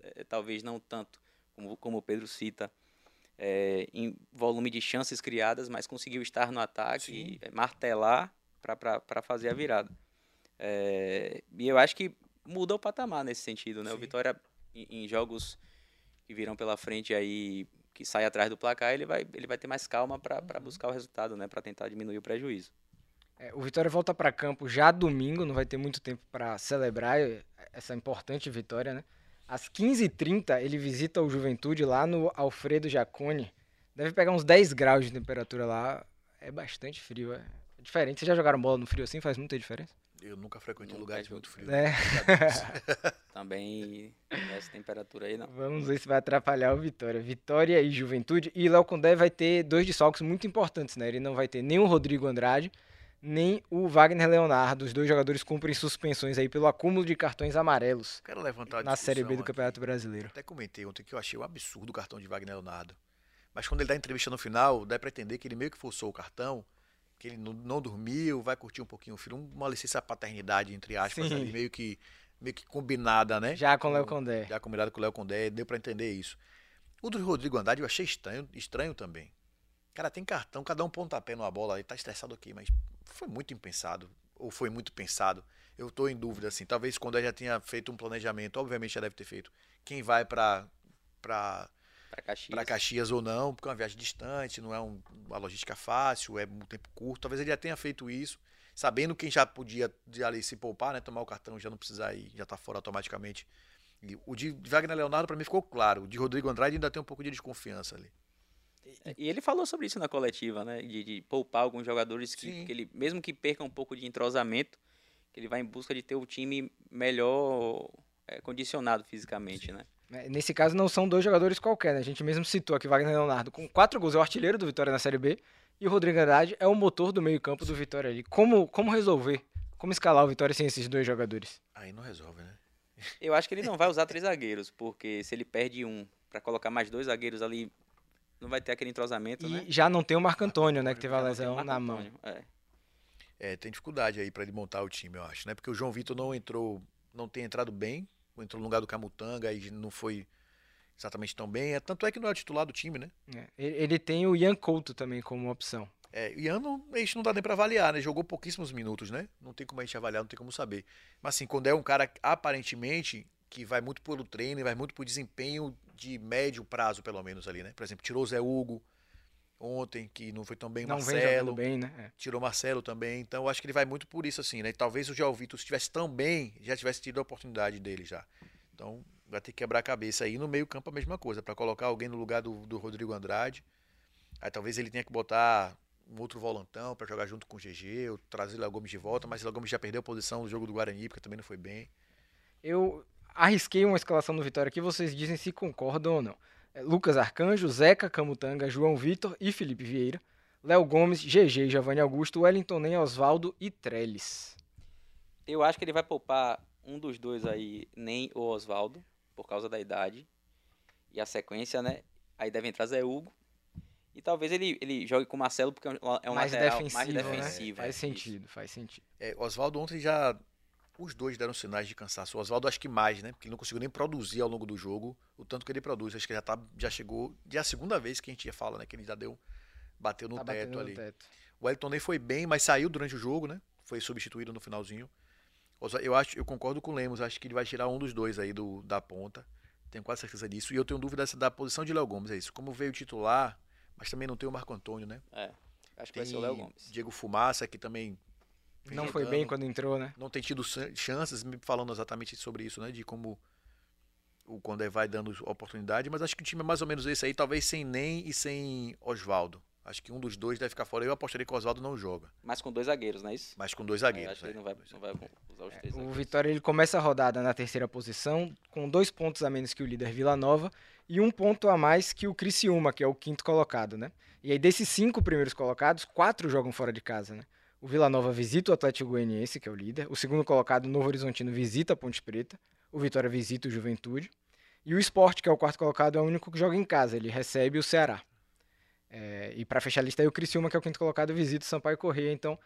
Eh, 0.00 0.24
talvez 0.24 0.62
não 0.62 0.78
tanto 0.80 1.20
como, 1.54 1.76
como 1.76 1.98
o 1.98 2.02
Pedro 2.02 2.26
cita, 2.26 2.70
é, 3.38 3.88
em 3.94 4.16
volume 4.32 4.68
de 4.68 4.80
chances 4.80 5.20
criadas, 5.20 5.68
mas 5.68 5.86
conseguiu 5.86 6.20
estar 6.20 6.50
no 6.50 6.60
ataque, 6.60 7.12
e, 7.12 7.38
é, 7.40 7.50
martelar 7.50 8.34
para 8.60 9.22
fazer 9.22 9.48
a 9.48 9.54
virada. 9.54 9.90
É, 10.58 11.42
e 11.56 11.68
eu 11.68 11.78
acho 11.78 11.94
que 11.94 12.12
muda 12.44 12.74
o 12.74 12.78
patamar 12.78 13.24
nesse 13.24 13.42
sentido, 13.42 13.84
né? 13.84 13.90
O 13.90 13.94
Sim. 13.94 14.00
Vitória, 14.00 14.36
em, 14.74 15.04
em 15.04 15.08
jogos 15.08 15.58
que 16.26 16.34
virão 16.34 16.56
pela 16.56 16.76
frente 16.76 17.14
aí, 17.14 17.66
que 17.94 18.04
sai 18.04 18.24
atrás 18.24 18.50
do 18.50 18.56
placar, 18.56 18.92
ele 18.92 19.06
vai, 19.06 19.24
ele 19.32 19.46
vai 19.46 19.56
ter 19.56 19.66
mais 19.66 19.86
calma 19.86 20.18
para 20.18 20.42
Uhum. 20.56 20.64
buscar 20.64 20.88
o 20.88 20.90
resultado, 20.90 21.36
né? 21.36 21.46
Para 21.46 21.62
tentar 21.62 21.88
diminuir 21.88 22.18
o 22.18 22.22
prejuízo. 22.22 22.72
É, 23.38 23.54
o 23.54 23.60
Vitória 23.60 23.88
volta 23.88 24.12
para 24.12 24.32
campo 24.32 24.68
já 24.68 24.90
domingo, 24.90 25.44
não 25.44 25.54
vai 25.54 25.64
ter 25.64 25.76
muito 25.76 26.00
tempo 26.00 26.22
para 26.30 26.58
celebrar 26.58 27.20
eh, 27.20 27.44
essa 27.72 27.94
importante 27.94 28.50
vitória, 28.50 28.92
né? 28.92 29.04
Às 29.48 29.68
15h30 29.68 30.62
ele 30.62 30.76
visita 30.76 31.22
o 31.22 31.30
Juventude 31.30 31.84
lá 31.84 32.06
no 32.06 32.30
Alfredo 32.34 32.88
Jacone. 32.88 33.50
Deve 33.96 34.12
pegar 34.12 34.30
uns 34.30 34.44
10 34.44 34.74
graus 34.74 35.06
de 35.06 35.12
temperatura 35.12 35.64
lá. 35.64 36.04
É 36.40 36.52
bastante 36.52 37.00
frio, 37.00 37.32
é 37.32 37.42
é 37.78 37.82
diferente. 37.82 38.18
Vocês 38.18 38.26
já 38.26 38.34
jogaram 38.34 38.60
bola 38.60 38.76
no 38.76 38.86
frio 38.86 39.04
assim? 39.04 39.20
Faz 39.20 39.38
muita 39.38 39.58
diferença? 39.58 39.94
Eu 40.20 40.36
nunca 40.36 40.58
frequentei 40.58 40.94
Nunca 40.94 41.12
lugares 41.12 41.28
muito 41.28 41.48
frios. 41.48 41.68
É. 41.68 41.94
Também 43.32 44.12
essa 44.56 44.68
temperatura 44.72 45.26
aí 45.26 45.36
não. 45.36 45.46
Vamos 45.46 45.86
ver 45.86 46.00
se 46.00 46.08
vai 46.08 46.18
atrapalhar 46.18 46.74
o 46.74 46.76
Vitória. 46.76 47.20
Vitória 47.20 47.80
e 47.80 47.90
Juventude. 47.90 48.50
E 48.52 48.68
Léo 48.68 48.84
Condé 48.84 49.14
vai 49.14 49.30
ter 49.30 49.62
dois 49.62 49.86
desfalques 49.86 50.22
muito 50.22 50.44
importantes, 50.44 50.96
né? 50.96 51.06
Ele 51.06 51.20
não 51.20 51.36
vai 51.36 51.46
ter 51.46 51.62
nem 51.62 51.78
o 51.78 51.86
Rodrigo 51.86 52.26
Andrade, 52.26 52.72
nem 53.20 53.62
o 53.70 53.88
Wagner 53.88 54.28
Leonardo. 54.28 54.84
Os 54.84 54.92
dois 54.92 55.08
jogadores 55.08 55.42
cumprem 55.42 55.74
suspensões 55.74 56.38
aí 56.38 56.48
pelo 56.48 56.66
acúmulo 56.66 57.04
de 57.04 57.14
cartões 57.14 57.56
amarelos 57.56 58.20
Quero 58.24 58.40
levantar 58.40 58.84
na 58.84 58.96
Série 58.96 59.24
B 59.24 59.36
do 59.36 59.44
Campeonato 59.44 59.78
aqui. 59.78 59.86
Brasileiro. 59.86 60.28
Até 60.28 60.42
comentei 60.42 60.86
ontem 60.86 61.02
que 61.02 61.14
eu 61.14 61.18
achei 61.18 61.38
um 61.38 61.42
absurdo 61.42 61.90
o 61.90 61.92
cartão 61.92 62.20
de 62.20 62.26
Wagner 62.26 62.54
Leonardo. 62.54 62.94
Mas 63.54 63.66
quando 63.66 63.80
ele 63.80 63.88
dá 63.88 63.96
entrevista 63.96 64.30
no 64.30 64.38
final, 64.38 64.84
dá 64.84 64.98
pra 64.98 65.08
entender 65.08 65.38
que 65.38 65.48
ele 65.48 65.56
meio 65.56 65.70
que 65.70 65.78
forçou 65.78 66.08
o 66.08 66.12
cartão, 66.12 66.64
que 67.18 67.28
ele 67.28 67.36
não, 67.36 67.52
não 67.52 67.80
dormiu, 67.80 68.40
vai 68.40 68.56
curtir 68.56 68.80
um 68.80 68.86
pouquinho 68.86 69.14
o 69.14 69.18
filho, 69.18 69.36
uma 69.36 69.68
licença 69.68 70.00
paternidade, 70.00 70.72
entre 70.72 70.96
aspas, 70.96 71.32
ali, 71.32 71.50
meio 71.52 71.68
que, 71.68 71.98
meio 72.40 72.54
que 72.54 72.64
combinada, 72.64 73.40
né? 73.40 73.56
Já 73.56 73.76
com 73.76 73.88
o 73.88 73.92
Léo 73.92 74.06
Condé. 74.06 74.44
Já 74.44 74.60
combinado 74.60 74.92
com 74.92 75.00
o 75.00 75.02
Léo 75.02 75.12
Condé, 75.12 75.50
deu 75.50 75.66
pra 75.66 75.76
entender 75.76 76.12
isso. 76.12 76.38
O 77.02 77.10
do 77.10 77.22
Rodrigo 77.24 77.56
Andrade 77.58 77.80
eu 77.80 77.86
achei 77.86 78.04
estranho, 78.04 78.48
estranho 78.54 78.94
também. 78.94 79.32
Cara, 79.94 80.10
tem 80.10 80.24
cartão, 80.24 80.62
cada 80.62 80.84
um 80.84 80.90
pontapé 80.90 81.34
numa 81.34 81.50
bola, 81.50 81.74
ele 81.74 81.84
tá 81.84 81.94
estressado 81.96 82.34
aqui, 82.34 82.54
mas 82.54 82.68
foi 83.14 83.28
muito 83.28 83.52
impensado, 83.54 84.10
ou 84.36 84.50
foi 84.50 84.70
muito 84.70 84.92
pensado. 84.92 85.44
Eu 85.76 85.90
tô 85.90 86.08
em 86.08 86.16
dúvida, 86.16 86.48
assim, 86.48 86.66
talvez 86.66 86.98
quando 86.98 87.16
ele 87.18 87.26
já 87.26 87.32
tinha 87.32 87.60
feito 87.60 87.92
um 87.92 87.96
planejamento, 87.96 88.58
obviamente 88.58 88.94
já 88.94 89.00
deve 89.00 89.14
ter 89.14 89.24
feito, 89.24 89.52
quem 89.84 90.02
vai 90.02 90.24
pra, 90.24 90.66
Para 92.10 92.22
Caxias. 92.22 92.48
pra 92.50 92.64
Caxias 92.64 93.10
ou 93.10 93.20
não, 93.22 93.54
porque 93.54 93.68
é 93.68 93.70
uma 93.70 93.76
viagem 93.76 93.96
distante, 93.96 94.60
não 94.60 94.74
é 94.74 94.80
um- 94.80 95.00
uma 95.26 95.38
logística 95.38 95.76
fácil, 95.76 96.38
é 96.38 96.44
um 96.46 96.60
tempo 96.60 96.88
curto, 96.94 97.22
talvez 97.22 97.40
ele 97.40 97.50
já 97.50 97.56
tenha 97.56 97.76
feito 97.76 98.10
isso, 98.10 98.38
sabendo 98.74 99.14
quem 99.14 99.30
já 99.30 99.44
podia 99.46 99.92
ali 100.24 100.42
se 100.42 100.56
poupar, 100.56 100.94
né, 100.94 101.00
tomar 101.00 101.20
o 101.20 101.26
cartão, 101.26 101.58
já 101.58 101.68
não 101.70 101.76
precisar 101.76 102.14
ir, 102.14 102.30
já 102.34 102.46
tá 102.46 102.56
fora 102.56 102.78
automaticamente. 102.78 103.46
E 104.02 104.18
o 104.26 104.34
de 104.36 104.52
Wagner 104.68 104.96
Leonardo 104.96 105.26
para 105.26 105.36
mim 105.36 105.44
ficou 105.44 105.62
claro, 105.62 106.04
o 106.04 106.08
de 106.08 106.18
Rodrigo 106.18 106.48
Andrade 106.48 106.76
ainda 106.76 106.90
tem 106.90 107.00
um 107.00 107.04
pouco 107.04 107.22
de 107.22 107.30
desconfiança 107.30 107.96
ali. 107.96 108.10
E 109.16 109.28
ele 109.28 109.40
falou 109.40 109.66
sobre 109.66 109.86
isso 109.86 109.98
na 109.98 110.08
coletiva, 110.08 110.64
né? 110.64 110.82
De, 110.82 111.04
de 111.04 111.22
poupar 111.22 111.62
alguns 111.62 111.84
jogadores 111.84 112.34
que, 112.34 112.64
que 112.64 112.72
ele, 112.72 112.90
mesmo 112.92 113.20
que 113.20 113.32
perca 113.32 113.62
um 113.64 113.70
pouco 113.70 113.96
de 113.96 114.06
entrosamento, 114.06 114.78
que 115.32 115.40
ele 115.40 115.48
vai 115.48 115.60
em 115.60 115.64
busca 115.64 115.94
de 115.94 116.02
ter 116.02 116.14
o 116.14 116.26
time 116.26 116.70
melhor 116.90 117.88
é, 118.26 118.40
condicionado 118.40 119.04
fisicamente, 119.04 119.72
né? 119.72 119.84
É, 120.10 120.28
Nesse 120.28 120.54
caso 120.54 120.74
não 120.74 120.88
são 120.88 121.08
dois 121.08 121.24
jogadores 121.24 121.58
qualquer, 121.58 121.94
né? 121.94 122.00
A 122.00 122.04
gente 122.04 122.22
mesmo 122.24 122.44
citou 122.44 122.76
aqui 122.76 122.88
Wagner 122.88 123.12
Leonardo 123.12 123.50
com 123.50 123.68
quatro 123.68 124.00
gols, 124.00 124.14
é 124.14 124.18
o 124.18 124.20
artilheiro 124.20 124.58
do 124.58 124.66
Vitória 124.66 124.92
na 124.92 124.98
Série 124.98 125.18
B. 125.18 125.38
E 125.80 125.86
o 125.86 125.90
Rodrigo 125.90 126.18
Andrade 126.18 126.56
é 126.58 126.66
o 126.66 126.74
motor 126.74 127.12
do 127.12 127.22
meio-campo 127.22 127.64
do 127.64 127.72
Vitória 127.74 128.10
ali. 128.10 128.24
Como, 128.24 128.66
como 128.66 128.90
resolver? 128.90 129.44
Como 129.76 129.92
escalar 129.92 130.24
o 130.24 130.28
Vitória 130.28 130.52
sem 130.52 130.66
esses 130.66 130.88
dois 130.88 131.06
jogadores? 131.06 131.60
Aí 131.74 131.92
não 131.92 132.02
resolve, 132.02 132.42
né? 132.42 132.54
Eu 133.20 133.32
acho 133.32 133.48
que 133.48 133.54
ele 133.54 133.62
não 133.62 133.76
vai 133.76 133.88
usar 133.88 134.06
três 134.06 134.24
zagueiros, 134.24 134.70
porque 134.70 135.22
se 135.22 135.34
ele 135.34 135.44
perde 135.44 135.84
um 135.84 136.04
para 136.28 136.40
colocar 136.40 136.68
mais 136.68 136.90
dois 136.90 137.06
zagueiros 137.06 137.42
ali, 137.42 137.70
não 138.40 138.48
vai 138.48 138.60
ter 138.60 138.72
aquele 138.72 138.90
entrosamento, 138.90 139.46
E 139.46 139.50
né? 139.50 139.64
já 139.68 139.88
não 139.88 140.02
tem 140.02 140.16
o 140.16 140.20
Marco 140.20 140.44
Antônio, 140.44 140.82
né? 140.82 140.94
Que 140.94 141.00
teve 141.00 141.14
a 141.14 141.20
lesão 141.20 141.62
na 141.64 141.78
mão. 141.80 142.04
É. 142.22 142.42
É, 143.40 143.56
tem 143.56 143.70
dificuldade 143.70 144.18
aí 144.20 144.30
para 144.30 144.42
ele 144.42 144.52
montar 144.52 144.82
o 144.82 144.88
time, 144.88 145.16
eu 145.16 145.22
acho, 145.24 145.46
né? 145.46 145.54
Porque 145.54 145.70
o 145.70 145.74
João 145.74 145.92
Vitor 145.92 146.16
não 146.16 146.34
entrou, 146.34 146.82
não 147.14 147.28
tem 147.28 147.44
entrado 147.44 147.70
bem, 147.70 148.08
entrou 148.38 148.58
no 148.60 148.64
lugar 148.66 148.80
do 148.80 148.86
Camutanga 148.86 149.52
e 149.52 149.70
não 149.70 149.90
foi 149.90 150.26
exatamente 150.98 151.36
tão 151.36 151.46
bem. 151.48 151.74
É, 151.74 151.80
tanto 151.80 152.04
é 152.04 152.10
que 152.10 152.18
não 152.18 152.28
é 152.28 152.32
o 152.32 152.34
titular 152.34 152.66
do 152.66 152.72
time, 152.72 152.98
né? 152.98 153.10
É, 153.34 153.46
Ele 153.56 153.98
tem 153.98 154.26
o 154.26 154.34
Ian 154.34 154.56
Couto 154.56 154.92
também 154.92 155.20
como 155.22 155.50
opção. 155.50 155.88
É, 156.12 156.30
o 156.30 156.40
Ian 156.40 156.58
não, 156.58 156.84
a 156.92 156.98
gente 156.98 157.14
não 157.14 157.22
dá 157.22 157.32
nem 157.32 157.42
pra 157.42 157.52
avaliar, 157.52 157.92
né? 157.92 158.00
Jogou 158.00 158.24
pouquíssimos 158.24 158.72
minutos, 158.72 159.10
né? 159.10 159.28
Não 159.40 159.52
tem 159.52 159.66
como 159.66 159.80
a 159.80 159.84
gente 159.84 159.96
avaliar, 159.96 160.22
não 160.22 160.28
tem 160.28 160.36
como 160.38 160.50
saber. 160.50 160.84
Mas 161.22 161.36
assim, 161.36 161.46
quando 161.46 161.66
é 161.68 161.74
um 161.74 161.82
cara 161.82 162.10
aparentemente 162.22 163.26
que 163.48 163.64
vai 163.64 163.80
muito 163.80 164.02
pelo 164.02 164.24
treino, 164.24 164.62
vai 164.64 164.74
muito 164.74 164.94
pro 164.94 165.04
desempenho 165.04 165.76
de 165.98 166.16
médio 166.18 166.64
prazo, 166.64 167.02
pelo 167.02 167.22
menos 167.22 167.48
ali, 167.48 167.62
né? 167.62 167.72
Por 167.74 167.82
exemplo, 167.82 168.04
tirou 168.04 168.22
o 168.22 168.26
Zé 168.26 168.40
Hugo 168.40 168.80
ontem, 169.58 170.08
que 170.14 170.30
não 170.30 170.44
foi 170.44 170.54
tão 170.54 170.70
bem, 170.70 170.84
o 170.84 170.88
Marcelo, 170.88 171.52
bem, 171.52 171.78
né? 171.78 171.92
É. 171.98 172.12
tirou 172.16 172.38
o 172.38 172.42
Marcelo 172.42 172.80
também. 172.80 173.20
Então 173.20 173.44
eu 173.44 173.48
acho 173.48 173.60
que 173.60 173.66
ele 173.66 173.72
vai 173.72 173.84
muito 173.84 174.06
por 174.06 174.24
isso, 174.24 174.40
assim, 174.40 174.62
né? 174.62 174.72
Talvez 174.72 175.08
o 175.08 175.14
João 175.14 175.34
Vitor, 175.34 175.58
se 175.58 175.62
estivesse 175.62 175.90
tão 175.90 176.08
bem, 176.08 176.54
já 176.60 176.76
tivesse 176.76 177.00
tido 177.00 177.18
a 177.18 177.22
oportunidade 177.22 177.80
dele 177.80 178.04
já. 178.04 178.24
Então 178.72 179.04
vai 179.26 179.40
ter 179.40 179.50
que 179.50 179.56
quebrar 179.56 179.80
a 179.80 179.82
cabeça 179.82 180.24
aí. 180.24 180.38
No 180.38 180.46
meio-campo 180.46 180.88
a 180.88 180.92
mesma 180.92 181.18
coisa, 181.18 181.42
para 181.42 181.54
colocar 181.54 181.86
alguém 181.86 182.08
no 182.08 182.16
lugar 182.16 182.40
do, 182.40 182.64
do 182.66 182.78
Rodrigo 182.78 183.12
Andrade. 183.12 183.64
Aí 184.40 184.50
talvez 184.52 184.78
ele 184.78 184.90
tenha 184.90 185.02
que 185.02 185.12
botar 185.12 185.76
um 186.08 186.20
outro 186.20 186.38
volantão 186.38 186.94
para 186.94 187.06
jogar 187.06 187.26
junto 187.26 187.44
com 187.46 187.56
o 187.56 187.60
GG, 187.60 188.10
ou 188.10 188.18
trazer 188.30 188.56
o 188.56 188.60
Léo 188.60 188.70
Gomes 188.70 188.90
de 188.90 188.96
volta, 188.96 189.26
mas 189.26 189.42
o 189.42 189.44
Léo 189.44 189.52
Gomes 189.52 189.68
já 189.68 189.78
perdeu 189.78 189.98
a 189.98 190.02
posição 190.02 190.42
no 190.42 190.48
jogo 190.48 190.66
do 190.66 190.72
Guarani, 190.72 191.08
porque 191.08 191.20
também 191.20 191.36
não 191.36 191.44
foi 191.44 191.56
bem. 191.56 191.90
Eu 192.62 193.04
arrisquei 193.34 193.84
uma 193.84 193.96
escalação 193.96 194.34
do 194.34 194.42
Vitória 194.42 194.68
aqui, 194.68 194.80
vocês 194.80 195.14
dizem 195.14 195.36
se 195.36 195.52
concordam 195.52 196.14
ou 196.14 196.22
não. 196.22 196.36
É, 196.74 196.82
Lucas 196.82 197.16
Arcanjo, 197.16 197.68
Zeca 197.68 198.08
Camutanga, 198.10 198.68
João 198.68 198.96
Vitor 198.96 199.36
e 199.40 199.52
Felipe 199.52 199.84
Vieira. 199.84 200.20
Léo 200.62 200.84
Gomes, 200.84 201.22
GG, 201.24 201.70
Giovanni 201.70 202.00
Augusto, 202.00 202.40
Wellington 202.40 202.80
Nem, 202.80 202.96
Oswaldo 202.96 203.54
e 203.60 203.70
Trellis. 203.70 204.56
Eu 205.46 205.62
acho 205.62 205.78
que 205.78 205.84
ele 205.84 205.92
vai 205.92 206.02
poupar 206.02 206.60
um 206.84 206.98
dos 206.98 207.18
dois 207.18 207.44
aí, 207.46 207.86
nem 207.94 208.30
o 208.34 208.40
Oswaldo, 208.40 209.04
por 209.36 209.46
causa 209.46 209.68
da 209.68 209.78
idade. 209.78 210.26
E 211.12 211.20
a 211.20 211.26
sequência, 211.26 211.80
né? 211.80 212.02
Aí 212.36 212.50
deve 212.50 212.68
entrar 212.68 212.86
Zé 212.86 213.04
Hugo. 213.04 213.32
E 214.14 214.20
talvez 214.20 214.50
ele, 214.50 214.76
ele 214.80 215.06
jogue 215.06 215.26
com 215.26 215.36
o 215.36 215.38
Marcelo, 215.38 215.72
porque 215.72 215.86
é 215.86 215.92
um, 215.92 216.18
é 216.22 216.30
mais 216.30 216.52
lateral 216.52 216.78
defensivo, 216.78 216.94
mais 216.94 217.14
né? 217.14 217.22
defensivo. 217.22 217.76
Faz 217.76 217.86
é, 217.86 217.90
isso. 217.90 217.98
sentido, 218.00 218.48
faz 218.48 218.70
sentido. 218.70 219.04
É, 219.20 219.34
Oswaldo 219.38 219.80
ontem 219.80 220.00
já. 220.00 220.36
Os 220.98 221.14
dois 221.14 221.38
deram 221.38 221.54
sinais 221.54 221.86
de 221.86 221.94
cansaço. 221.94 222.36
O 222.36 222.40
Oswaldo 222.40 222.66
acho 222.66 222.80
que 222.80 222.88
mais, 222.88 223.22
né? 223.22 223.30
Porque 223.30 223.46
ele 223.46 223.52
não 223.52 223.56
conseguiu 223.56 223.78
nem 223.78 223.88
produzir 223.88 224.40
ao 224.40 224.48
longo 224.48 224.66
do 224.66 224.76
jogo 224.76 225.16
o 225.36 225.44
tanto 225.44 225.64
que 225.64 225.70
ele 225.70 225.80
produz. 225.80 226.12
Acho 226.14 226.26
que 226.26 226.34
já, 226.34 226.42
tá, 226.42 226.58
já 226.76 226.90
chegou. 226.90 227.32
Já 227.48 227.60
é 227.60 227.62
a 227.62 227.64
segunda 227.64 228.00
vez 228.00 228.20
que 228.20 228.30
a 228.30 228.34
gente 228.34 228.46
já 228.46 228.52
fala, 228.52 228.78
né? 228.78 228.84
Que 228.84 228.96
ele 228.96 229.04
já 229.04 229.14
deu. 229.14 229.38
Bateu 229.98 230.28
no 230.28 230.36
tá 230.36 230.52
teto 230.52 230.76
ali. 230.76 230.90
no 230.90 230.96
teto. 230.96 231.24
O 231.60 231.66
Wellington 231.66 231.88
nem 231.88 232.00
foi 232.00 232.18
bem, 232.18 232.46
mas 232.46 232.64
saiu 232.64 232.88
durante 232.88 233.14
o 233.14 233.18
jogo, 233.18 233.46
né? 233.46 233.62
Foi 233.84 234.00
substituído 234.00 234.52
no 234.52 234.58
finalzinho. 234.58 235.08
Eu 236.02 236.14
acho, 236.16 236.36
eu 236.36 236.44
concordo 236.44 236.82
com 236.82 236.90
o 236.90 236.94
Lemos, 236.94 237.20
acho 237.20 237.40
que 237.40 237.46
ele 237.46 237.54
vai 237.54 237.64
tirar 237.64 237.86
um 237.86 237.98
dos 237.98 238.12
dois 238.12 238.38
aí 238.40 238.52
do, 238.52 238.82
da 238.82 239.00
ponta. 239.00 239.46
Tenho 239.90 240.02
quase 240.02 240.22
certeza 240.22 240.48
disso. 240.48 240.74
E 240.74 240.76
eu 240.76 240.84
tenho 240.84 240.98
dúvida 240.98 241.24
da 241.36 241.50
posição 241.50 241.84
de 241.84 241.92
Léo 241.92 242.06
Gomes, 242.06 242.32
é 242.32 242.36
isso. 242.36 242.52
Como 242.52 242.72
veio 242.72 242.90
titular, 242.90 243.58
mas 243.96 244.10
também 244.10 244.26
não 244.26 244.36
tem 244.36 244.48
o 244.48 244.52
Marco 244.52 244.74
Antônio, 244.74 245.06
né? 245.06 245.22
É, 245.32 245.50
acho 245.96 246.12
que 246.12 246.18
Tem 246.18 246.24
vai 246.24 246.26
ser 246.26 246.36
o 246.36 246.40
Léo 246.40 246.56
Gomes. 246.56 246.90
Diego 246.90 247.10
Fumaça, 247.10 247.66
que 247.66 247.78
também 247.78 248.18
vem 248.88 248.96
Não 248.96 249.06
foi 249.06 249.22
bem 249.24 249.40
jogando, 249.42 249.48
quando 249.48 249.64
entrou, 249.64 249.98
né? 249.98 250.12
não 250.16 250.28
tem 250.30 250.42
tido 250.42 250.62
chan- 250.64 250.90
chances, 250.94 251.44
me 251.44 251.58
falando 251.60 251.92
exatamente 251.92 252.34
sobre 252.36 252.64
isso, 252.64 252.80
né? 252.80 252.90
De 252.90 253.04
como 253.04 253.38
o 254.46 254.60
Condé 254.60 254.88
vai 254.88 255.06
dando 255.06 255.34
oportunidade, 255.44 256.08
mas 256.08 256.22
acho 256.22 256.34
que 256.36 256.42
o 256.42 256.46
time 256.46 256.62
é 256.62 256.64
mais 256.64 256.80
ou 256.80 256.86
menos 256.86 257.06
esse 257.06 257.26
aí, 257.26 257.34
talvez 257.34 257.64
sem 257.64 257.84
Nem 257.84 258.26
e 258.26 258.32
sem 258.32 258.96
Oswaldo. 259.00 259.62
Acho 259.84 260.02
que 260.02 260.12
um 260.12 260.20
dos 260.20 260.36
dois 260.36 260.58
deve 260.58 260.68
ficar 260.70 260.84
fora. 260.84 261.02
Eu 261.04 261.12
apostaria 261.12 261.46
que 261.46 261.52
o 261.52 261.56
Oswaldo 261.56 261.80
não 261.80 261.96
joga, 261.96 262.28
Mas 262.42 262.60
com 262.60 262.70
dois 262.70 262.86
zagueiros, 262.86 263.22
não 263.22 263.30
é 263.30 263.34
isso? 263.34 263.54
mas 263.56 263.72
com 263.72 263.84
dois 263.84 264.02
É, 264.02 264.04
eu 264.04 264.08
zagueiros. 264.08 264.32
acho 264.32 264.40
que 264.40 264.46
ele 264.48 264.52
né? 264.52 264.58
não 264.58 264.64
vai, 264.64 264.76
não 264.92 265.00
vai 265.00 265.10
usar 265.48 265.64
os 265.64 265.74
três 265.76 265.94
O 265.94 265.96
zagueiros. 265.96 266.16
Vitória 266.16 266.50
ele 266.50 266.60
começa 266.60 266.98
a 266.98 267.00
rodada 267.00 267.42
na 267.42 267.54
terceira 267.54 267.88
posição, 267.88 268.54
com 268.70 268.88
dois 268.88 269.10
pontos 269.10 269.42
a 269.42 269.48
menos 269.50 269.72
que 269.72 269.82
o 269.82 269.86
líder 269.86 270.12
Vila 270.12 270.36
Nova 270.36 270.70
e 271.08 271.20
um 271.22 271.30
ponto 271.30 271.68
a 271.70 271.78
mais 271.78 272.12
que 272.12 272.26
o 272.28 272.34
Criciúma, 272.34 272.92
que 272.92 273.02
é 273.02 273.06
o 273.06 273.14
quinto 273.14 273.42
colocado, 273.42 273.96
né? 273.96 274.12
E 274.42 274.52
aí 274.52 274.58
desses 274.58 274.88
cinco 274.90 275.22
primeiros 275.22 275.54
colocados, 275.54 276.04
quatro 276.04 276.48
jogam 276.50 276.70
fora 276.70 276.92
de 276.92 277.00
casa, 277.00 277.34
né? 277.34 277.44
O 277.80 277.86
Vila 277.86 278.08
Nova 278.08 278.32
visita 278.32 278.72
o 278.72 278.74
Atlético 278.74 279.10
Goianiense, 279.10 279.60
que 279.60 279.68
é 279.68 279.72
o 279.72 279.74
líder. 279.74 280.06
O 280.10 280.16
segundo 280.16 280.44
colocado, 280.44 280.86
o 280.86 280.88
Novo 280.88 281.06
Horizontino, 281.06 281.52
visita 281.52 281.92
a 281.92 281.96
Ponte 281.96 282.20
Preta. 282.20 282.58
O 282.90 282.98
Vitória 282.98 283.30
visita 283.30 283.68
o 283.68 283.70
Juventude. 283.70 284.30
E 284.84 284.94
o 284.94 284.98
Sport, 284.98 285.40
que 285.40 285.48
é 285.48 285.52
o 285.52 285.56
quarto 285.56 285.78
colocado, 285.78 286.18
é 286.18 286.20
o 286.20 286.24
único 286.24 286.50
que 286.50 286.58
joga 286.58 286.74
em 286.74 286.84
casa. 286.84 287.16
Ele 287.16 287.28
recebe 287.28 287.78
o 287.78 287.82
Ceará. 287.82 288.20
É, 289.10 289.52
e 289.56 289.64
para 289.64 289.80
fechar 289.80 290.00
a 290.00 290.04
lista 290.04 290.22
aí, 290.22 290.28
o 290.28 290.32
Criciúma, 290.32 290.68
que 290.68 290.76
é 290.76 290.78
o 290.78 290.82
quinto 290.82 290.98
colocado, 290.98 291.32
visita 291.32 291.64
o 291.64 291.68
Sampaio 291.68 291.96
Corrêa. 291.96 292.32
Então, 292.32 292.58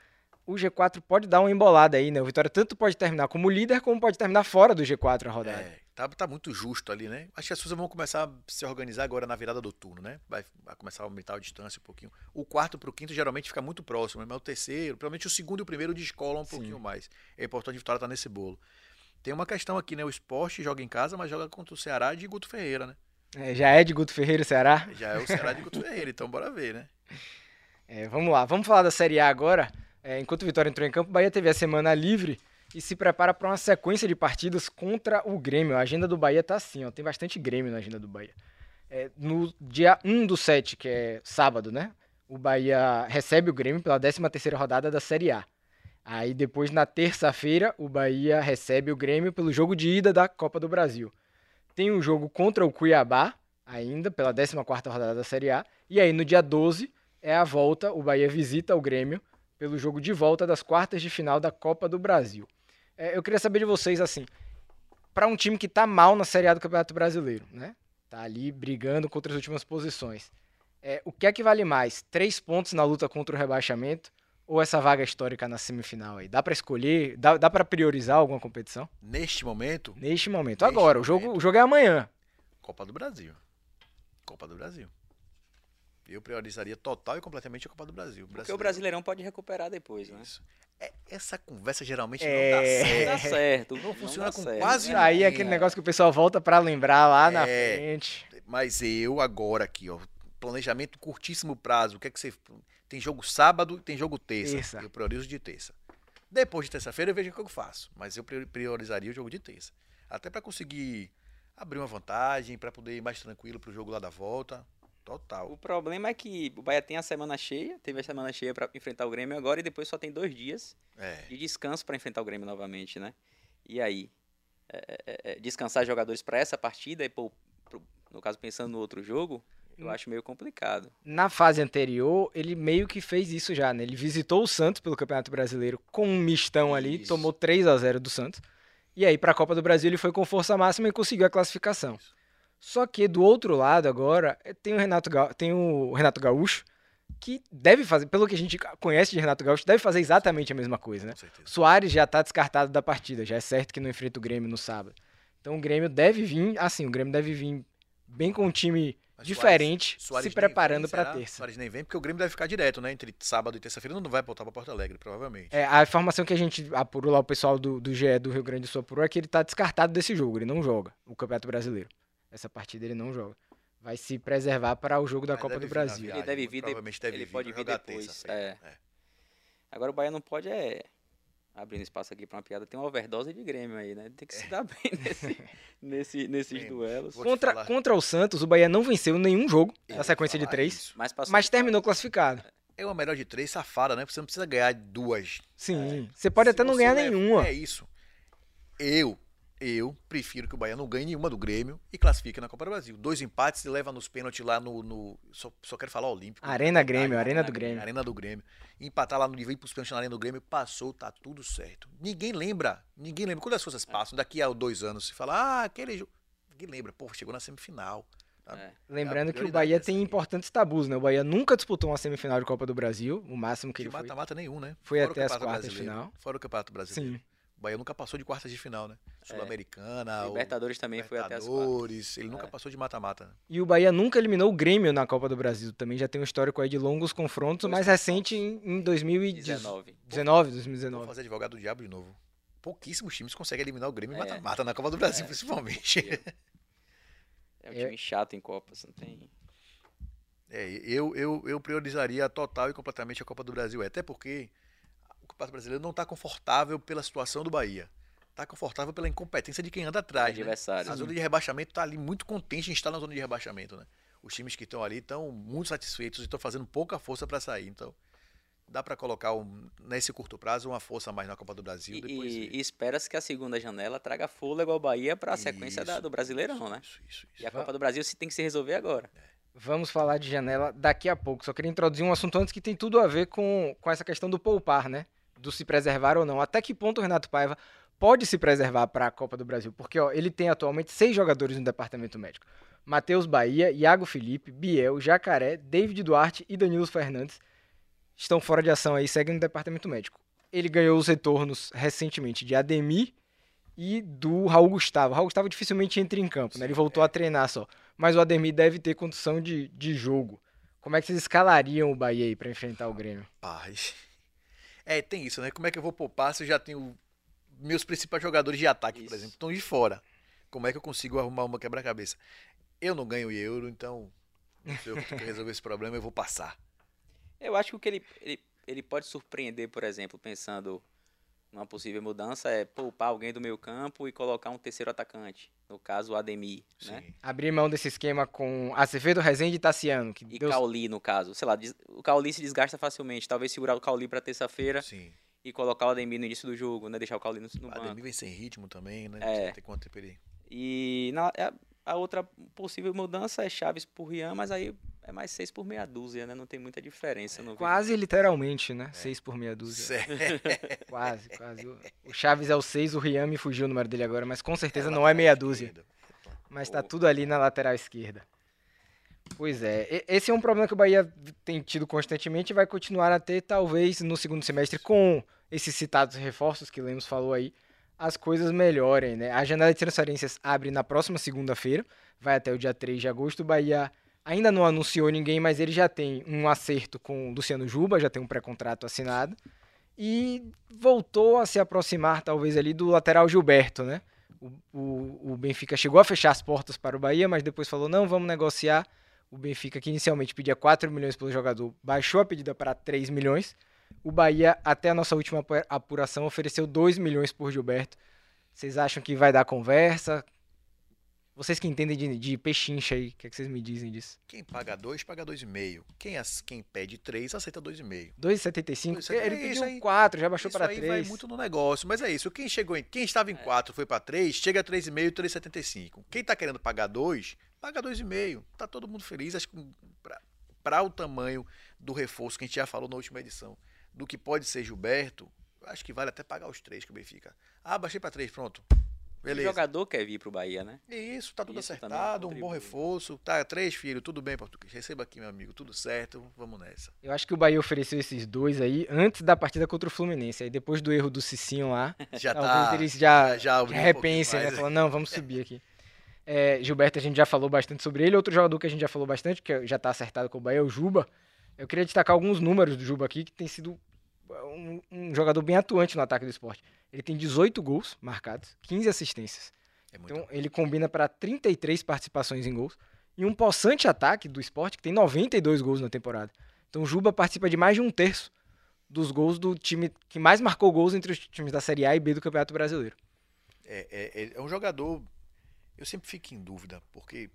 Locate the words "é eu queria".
63.02-63.40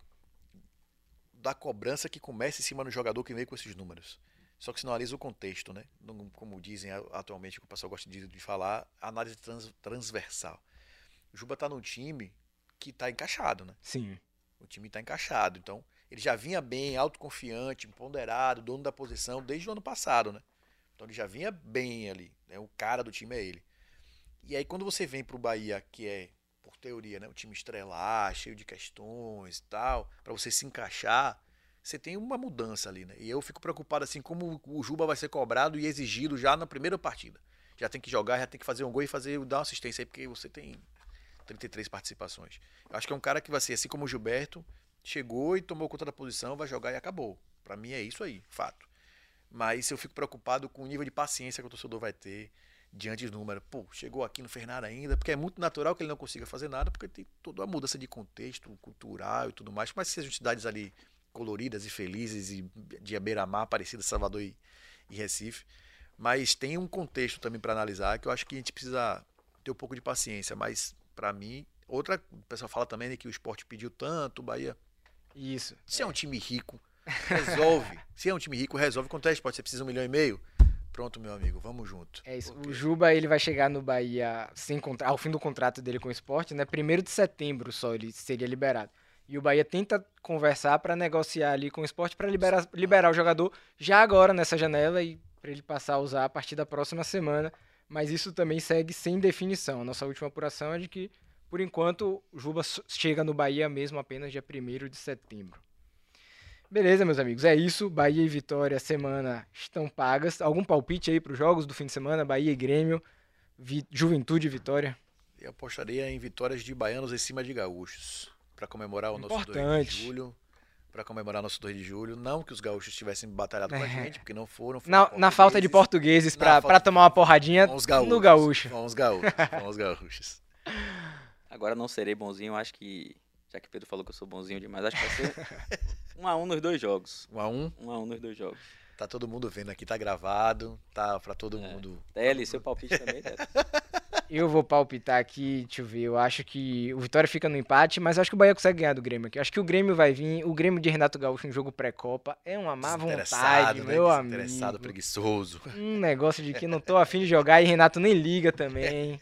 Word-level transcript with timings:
da 1.33 1.53
cobrança 1.53 2.09
que 2.09 2.19
começa 2.19 2.61
em 2.61 2.63
cima 2.63 2.83
do 2.83 2.91
jogador 2.91 3.23
que 3.23 3.33
veio 3.33 3.47
com 3.47 3.55
esses 3.55 3.75
números. 3.75 4.19
Só 4.59 4.73
que 4.73 4.79
se 4.79 4.85
não 4.85 4.93
analisa 4.93 5.15
o 5.15 5.19
contexto, 5.19 5.71
né? 5.71 5.83
Como 6.33 6.59
dizem 6.59 6.91
atualmente, 7.11 7.59
que 7.59 7.65
o 7.65 7.69
pessoal 7.69 7.89
gosta 7.89 8.09
de, 8.09 8.27
de 8.27 8.39
falar, 8.39 8.87
análise 8.99 9.35
trans- 9.35 9.73
transversal. 9.81 10.61
O 11.31 11.37
Juba 11.37 11.55
tá 11.55 11.69
num 11.69 11.81
time 11.81 12.33
que 12.79 12.91
tá 12.91 13.09
encaixado, 13.09 13.65
né? 13.65 13.75
Sim. 13.81 14.17
O 14.59 14.65
time 14.65 14.89
tá 14.89 14.99
encaixado. 14.99 15.59
Então, 15.59 15.83
ele 16.09 16.19
já 16.21 16.35
vinha 16.35 16.61
bem, 16.61 16.97
autoconfiante, 16.97 17.87
ponderado, 17.87 18.61
dono 18.61 18.81
da 18.83 18.91
posição 18.91 19.43
desde 19.43 19.69
o 19.69 19.71
ano 19.73 19.81
passado, 19.81 20.31
né? 20.31 20.41
Então 20.95 21.05
ele 21.05 21.13
já 21.13 21.27
vinha 21.27 21.51
bem 21.51 22.09
ali. 22.09 22.33
Né? 22.47 22.57
O 22.57 22.67
cara 22.75 23.03
do 23.03 23.11
time 23.11 23.35
é 23.35 23.43
ele. 23.43 23.63
E 24.43 24.55
aí 24.55 24.65
quando 24.65 24.83
você 24.83 25.05
vem 25.05 25.23
pro 25.23 25.37
Bahia, 25.37 25.79
que 25.91 26.07
é, 26.07 26.29
por 26.63 26.75
teoria, 26.77 27.19
né, 27.19 27.27
um 27.27 27.33
time 27.33 27.53
estrelar, 27.53 28.33
cheio 28.33 28.55
de 28.55 28.65
questões 28.65 29.59
e 29.59 29.63
tal, 29.63 30.09
para 30.23 30.33
você 30.33 30.49
se 30.49 30.65
encaixar, 30.65 31.39
você 31.87 31.97
tem 31.97 32.17
uma 32.17 32.37
mudança 32.37 32.89
ali, 32.89 33.05
né? 33.05 33.15
E 33.17 33.29
eu 33.29 33.41
fico 33.41 33.61
preocupado 33.61 34.03
assim 34.03 34.21
como 34.21 34.59
o 34.67 34.83
Juba 34.83 35.05
vai 35.05 35.15
ser 35.15 35.29
cobrado 35.29 35.79
e 35.79 35.85
exigido 35.85 36.37
já 36.37 36.57
na 36.57 36.67
primeira 36.67 36.97
partida. 36.97 37.39
Já 37.77 37.87
tem 37.87 38.01
que 38.01 38.11
jogar, 38.11 38.39
já 38.39 38.45
tem 38.45 38.59
que 38.59 38.65
fazer 38.65 38.83
um 38.83 38.91
gol 38.91 39.03
e 39.03 39.07
fazer 39.07 39.39
dar 39.45 39.57
uma 39.57 39.61
assistência 39.61 40.01
aí 40.01 40.05
porque 40.05 40.27
você 40.27 40.49
tem 40.49 40.75
33 41.45 41.87
participações. 41.87 42.59
Eu 42.89 42.97
acho 42.97 43.07
que 43.07 43.13
é 43.13 43.15
um 43.15 43.21
cara 43.21 43.39
que 43.39 43.49
vai 43.49 43.61
ser 43.61 43.73
assim 43.73 43.87
como 43.87 44.03
o 44.03 44.07
Gilberto, 44.07 44.65
chegou 45.01 45.55
e 45.55 45.61
tomou 45.61 45.87
conta 45.87 46.03
da 46.03 46.11
posição, 46.11 46.57
vai 46.57 46.67
jogar 46.67 46.91
e 46.91 46.97
acabou. 46.97 47.39
Para 47.63 47.77
mim 47.77 47.93
é 47.93 48.01
isso 48.01 48.21
aí, 48.21 48.43
fato. 48.49 48.85
Mas 49.49 49.89
eu 49.89 49.97
fico 49.97 50.13
preocupado 50.13 50.67
com 50.67 50.83
o 50.83 50.87
nível 50.87 51.05
de 51.05 51.11
paciência 51.11 51.63
que 51.63 51.67
o 51.67 51.69
torcedor 51.69 52.01
vai 52.01 52.11
ter 52.11 52.51
diante 52.91 53.29
do 53.29 53.37
número. 53.37 53.61
Pô, 53.61 53.87
chegou 53.93 54.25
aqui, 54.25 54.41
não 54.41 54.49
fez 54.49 54.65
nada 54.65 54.87
ainda, 54.87 55.15
porque 55.15 55.31
é 55.31 55.37
muito 55.37 55.61
natural 55.61 55.95
que 55.95 56.03
ele 56.03 56.09
não 56.09 56.17
consiga 56.17 56.45
fazer 56.45 56.67
nada, 56.67 56.91
porque 56.91 57.07
tem 57.07 57.25
toda 57.41 57.61
uma 57.61 57.67
mudança 57.67 57.97
de 57.97 58.07
contexto 58.07 58.77
cultural 58.81 59.49
e 59.49 59.53
tudo 59.53 59.71
mais. 59.71 59.93
Mas 59.95 60.09
se 60.09 60.19
as 60.19 60.35
cidades 60.35 60.65
ali 60.65 60.93
coloridas 61.33 61.85
e 61.85 61.89
felizes 61.89 62.49
e 62.51 62.69
de 63.01 63.19
beira-mar, 63.19 63.67
parecidas 63.67 64.05
Salvador 64.05 64.41
e, 64.41 64.55
e 65.09 65.15
Recife. 65.15 65.65
Mas 66.17 66.55
tem 66.55 66.77
um 66.77 66.87
contexto 66.87 67.39
também 67.39 67.59
para 67.59 67.73
analisar 67.73 68.17
que 68.19 68.27
eu 68.27 68.31
acho 68.31 68.45
que 68.45 68.55
a 68.55 68.57
gente 68.57 68.73
precisa 68.73 69.23
ter 69.63 69.71
um 69.71 69.75
pouco 69.75 69.93
de 69.93 70.01
paciência, 70.01 70.55
mas 70.55 70.95
pra 71.15 71.31
mim, 71.31 71.65
outra, 71.87 72.21
o 72.31 72.37
pessoal 72.43 72.67
fala 72.69 72.85
também 72.85 73.09
né, 73.09 73.17
que 73.17 73.27
o 73.27 73.29
esporte 73.29 73.65
pediu 73.65 73.89
tanto, 73.89 74.39
o 74.39 74.43
Bahia. 74.43 74.75
Isso. 75.35 75.75
Se 75.85 76.01
é, 76.01 76.05
um 76.05 76.11
time 76.11 76.37
rico, 76.39 76.79
resolve. 77.27 77.99
Se 78.15 78.29
é 78.29 78.33
um 78.33 78.39
time 78.39 78.57
rico, 78.57 78.77
resolve. 78.77 79.07
Quanto 79.07 79.29
é 79.29 79.33
esporte? 79.33 79.57
Você 79.57 79.61
precisa 79.61 79.83
de 79.83 79.83
um 79.83 79.87
milhão 79.87 80.03
e 80.03 80.07
meio? 80.07 80.39
Pronto, 80.91 81.19
meu 81.19 81.31
amigo, 81.31 81.59
vamos 81.59 81.87
junto. 81.87 82.23
É 82.25 82.35
isso. 82.35 82.51
Porque- 82.53 82.69
O 82.69 82.73
Juba 82.73 83.13
ele 83.13 83.27
vai 83.27 83.37
chegar 83.37 83.69
no 83.69 83.83
Bahia 83.83 84.49
sem 84.55 84.79
contra... 84.79 85.07
ao 85.07 85.17
fim 85.17 85.29
do 85.29 85.39
contrato 85.39 85.79
dele 85.79 85.99
com 85.99 86.07
o 86.09 86.11
esporte, 86.11 86.55
né? 86.55 86.65
Primeiro 86.65 87.03
de 87.03 87.11
setembro 87.11 87.71
só 87.71 87.93
ele 87.93 88.11
seria 88.11 88.47
liberado. 88.47 88.89
E 89.29 89.37
o 89.37 89.41
Bahia 89.41 89.65
tenta 89.65 90.05
conversar 90.21 90.79
para 90.79 90.95
negociar 90.95 91.51
ali 91.51 91.69
com 91.69 91.81
o 91.81 91.85
esporte 91.85 92.15
para 92.15 92.29
liberar, 92.29 92.67
liberar 92.73 93.09
o 93.09 93.13
jogador 93.13 93.51
já 93.77 94.01
agora 94.01 94.33
nessa 94.33 94.57
janela 94.57 95.03
e 95.03 95.19
para 95.41 95.51
ele 95.51 95.61
passar 95.61 95.95
a 95.95 95.99
usar 95.99 96.25
a 96.25 96.29
partir 96.29 96.55
da 96.55 96.65
próxima 96.65 97.03
semana. 97.03 97.51
Mas 97.89 98.09
isso 98.09 98.31
também 98.31 98.59
segue 98.59 98.93
sem 98.93 99.19
definição. 99.19 99.83
Nossa 99.83 100.05
última 100.05 100.27
apuração 100.27 100.73
é 100.73 100.77
de 100.77 100.87
que, 100.87 101.09
por 101.49 101.59
enquanto, 101.61 102.21
o 102.31 102.39
Juba 102.39 102.61
chega 102.87 103.23
no 103.23 103.33
Bahia 103.33 103.67
mesmo 103.69 103.97
apenas 103.99 104.31
dia 104.31 104.43
1 104.43 104.87
de 104.89 104.95
setembro. 104.97 105.59
Beleza, 106.69 107.05
meus 107.05 107.17
amigos, 107.19 107.45
é 107.45 107.55
isso. 107.55 107.89
Bahia 107.89 108.23
e 108.23 108.27
Vitória, 108.27 108.77
semana 108.79 109.47
estão 109.53 109.87
pagas. 109.87 110.41
Algum 110.41 110.63
palpite 110.63 111.09
aí 111.11 111.19
para 111.19 111.31
os 111.31 111.37
jogos 111.37 111.65
do 111.65 111.73
fim 111.73 111.85
de 111.85 111.93
semana? 111.93 112.25
Bahia 112.25 112.51
e 112.51 112.55
Grêmio, 112.55 113.01
Vi- 113.57 113.87
Juventude 113.89 114.47
e 114.47 114.49
Vitória. 114.49 114.97
Eu 115.39 115.51
apostaria 115.51 116.09
em 116.09 116.19
vitórias 116.19 116.61
de 116.63 116.75
baianos 116.75 117.13
em 117.13 117.17
cima 117.17 117.41
de 117.41 117.53
gaúchos. 117.53 118.29
Pra 118.57 118.67
comemorar 118.67 119.13
o 119.13 119.17
nosso 119.17 119.35
2 119.35 119.41
Importante. 119.47 119.89
de 119.95 120.05
julho. 120.07 120.35
Pra 120.91 121.03
comemorar 121.03 121.41
nosso 121.43 121.61
2 121.61 121.77
de 121.77 121.83
julho. 121.83 122.15
Não 122.15 122.41
que 122.43 122.51
os 122.51 122.59
gaúchos 122.59 122.93
tivessem 122.93 123.29
batalhado 123.29 123.73
com 123.73 123.81
a 123.81 123.85
É. 123.85 123.89
gente, 123.89 124.19
porque 124.19 124.33
não 124.33 124.45
foram. 124.47 124.79
foram 124.81 124.91
Na, 125.11 125.17
na 125.17 125.31
falta 125.31 125.61
de 125.61 125.69
portugueses. 125.69 126.35
para 126.35 126.79
tomar 126.79 127.03
uma 127.03 127.11
porradinha 127.11 127.67
Com 127.67 127.75
os 127.75 127.85
gaúchos. 127.85 128.09
no 128.09 128.19
gaúcho. 128.19 128.69
Com 128.69 128.83
os 128.83 128.93
gaúchos. 128.95 129.31
Com 129.61 129.67
os 129.67 129.77
gaúchos. 129.77 130.41
Agora 131.49 131.75
não 131.75 131.87
serei 131.87 132.15
bonzinho, 132.15 132.55
acho 132.55 132.73
que. 132.73 133.15
Já 133.53 133.59
que 133.61 133.69
Pedro 133.69 133.87
falou 133.87 134.03
que 134.03 134.09
eu 134.11 134.15
sou 134.15 134.27
bonzinho 134.27 134.59
demais, 134.59 134.83
acho 134.85 134.97
que 134.97 135.07
vai 135.07 135.15
ser 135.15 135.33
um 136.17 136.27
a 136.27 136.35
um 136.35 136.45
nos 136.45 136.59
dois 136.59 136.81
jogos. 136.81 137.27
Um 137.31 137.39
a 137.39 137.47
um. 137.47 137.71
Um 137.79 137.91
a 137.91 137.99
um 137.99 138.05
nos 138.05 138.19
dois 138.19 138.35
jogos. 138.37 138.59
Tá 138.97 139.07
todo 139.07 139.27
mundo 139.27 139.47
vendo 139.49 139.69
aqui, 139.69 139.85
tá 139.85 139.95
gravado. 139.95 140.79
Tá 140.93 141.19
pra 141.19 141.35
todo 141.35 141.57
É. 141.57 141.61
mundo. 141.61 142.01
Tele, 142.15 142.43
seu 142.45 142.59
palpite 142.59 142.97
também, 142.97 143.21
Tele. 143.21 143.35
Eu 144.37 144.47
vou 144.47 144.63
palpitar 144.63 145.19
aqui, 145.19 145.65
deixa 145.67 145.81
eu 145.81 145.85
ver. 145.85 146.01
Eu 146.01 146.17
acho 146.17 146.43
que 146.43 146.93
o 146.93 146.99
Vitória 146.99 147.27
fica 147.27 147.49
no 147.49 147.57
empate, 147.57 147.99
mas 147.99 148.17
eu 148.17 148.21
acho 148.21 148.29
que 148.29 148.35
o 148.35 148.37
Bahia 148.37 148.53
consegue 148.53 148.81
ganhar 148.81 148.93
do 148.93 149.01
Grêmio 149.01 149.27
aqui. 149.27 149.39
Eu 149.39 149.41
acho 149.41 149.51
que 149.51 149.59
o 149.59 149.63
Grêmio 149.63 149.95
vai 149.95 150.13
vir. 150.13 150.45
O 150.45 150.53
Grêmio 150.53 150.79
de 150.79 150.89
Renato 150.89 151.17
Gaúcho 151.17 151.47
em 151.47 151.51
jogo 151.51 151.71
pré-copa 151.71 152.37
é 152.45 152.57
uma 152.57 152.75
má 152.75 152.95
vontade, 152.95 153.81
né? 153.81 153.85
meu 153.93 154.09
amigo. 154.09 154.79
preguiçoso. 154.79 155.59
Um 155.75 155.99
negócio 155.99 156.43
de 156.43 156.53
que 156.53 156.67
não 156.67 156.79
tô 156.79 156.97
afim 156.97 157.21
de 157.21 157.25
jogar 157.25 157.61
e 157.61 157.65
Renato 157.65 157.99
nem 157.99 158.13
liga 158.13 158.51
também. 158.51 159.19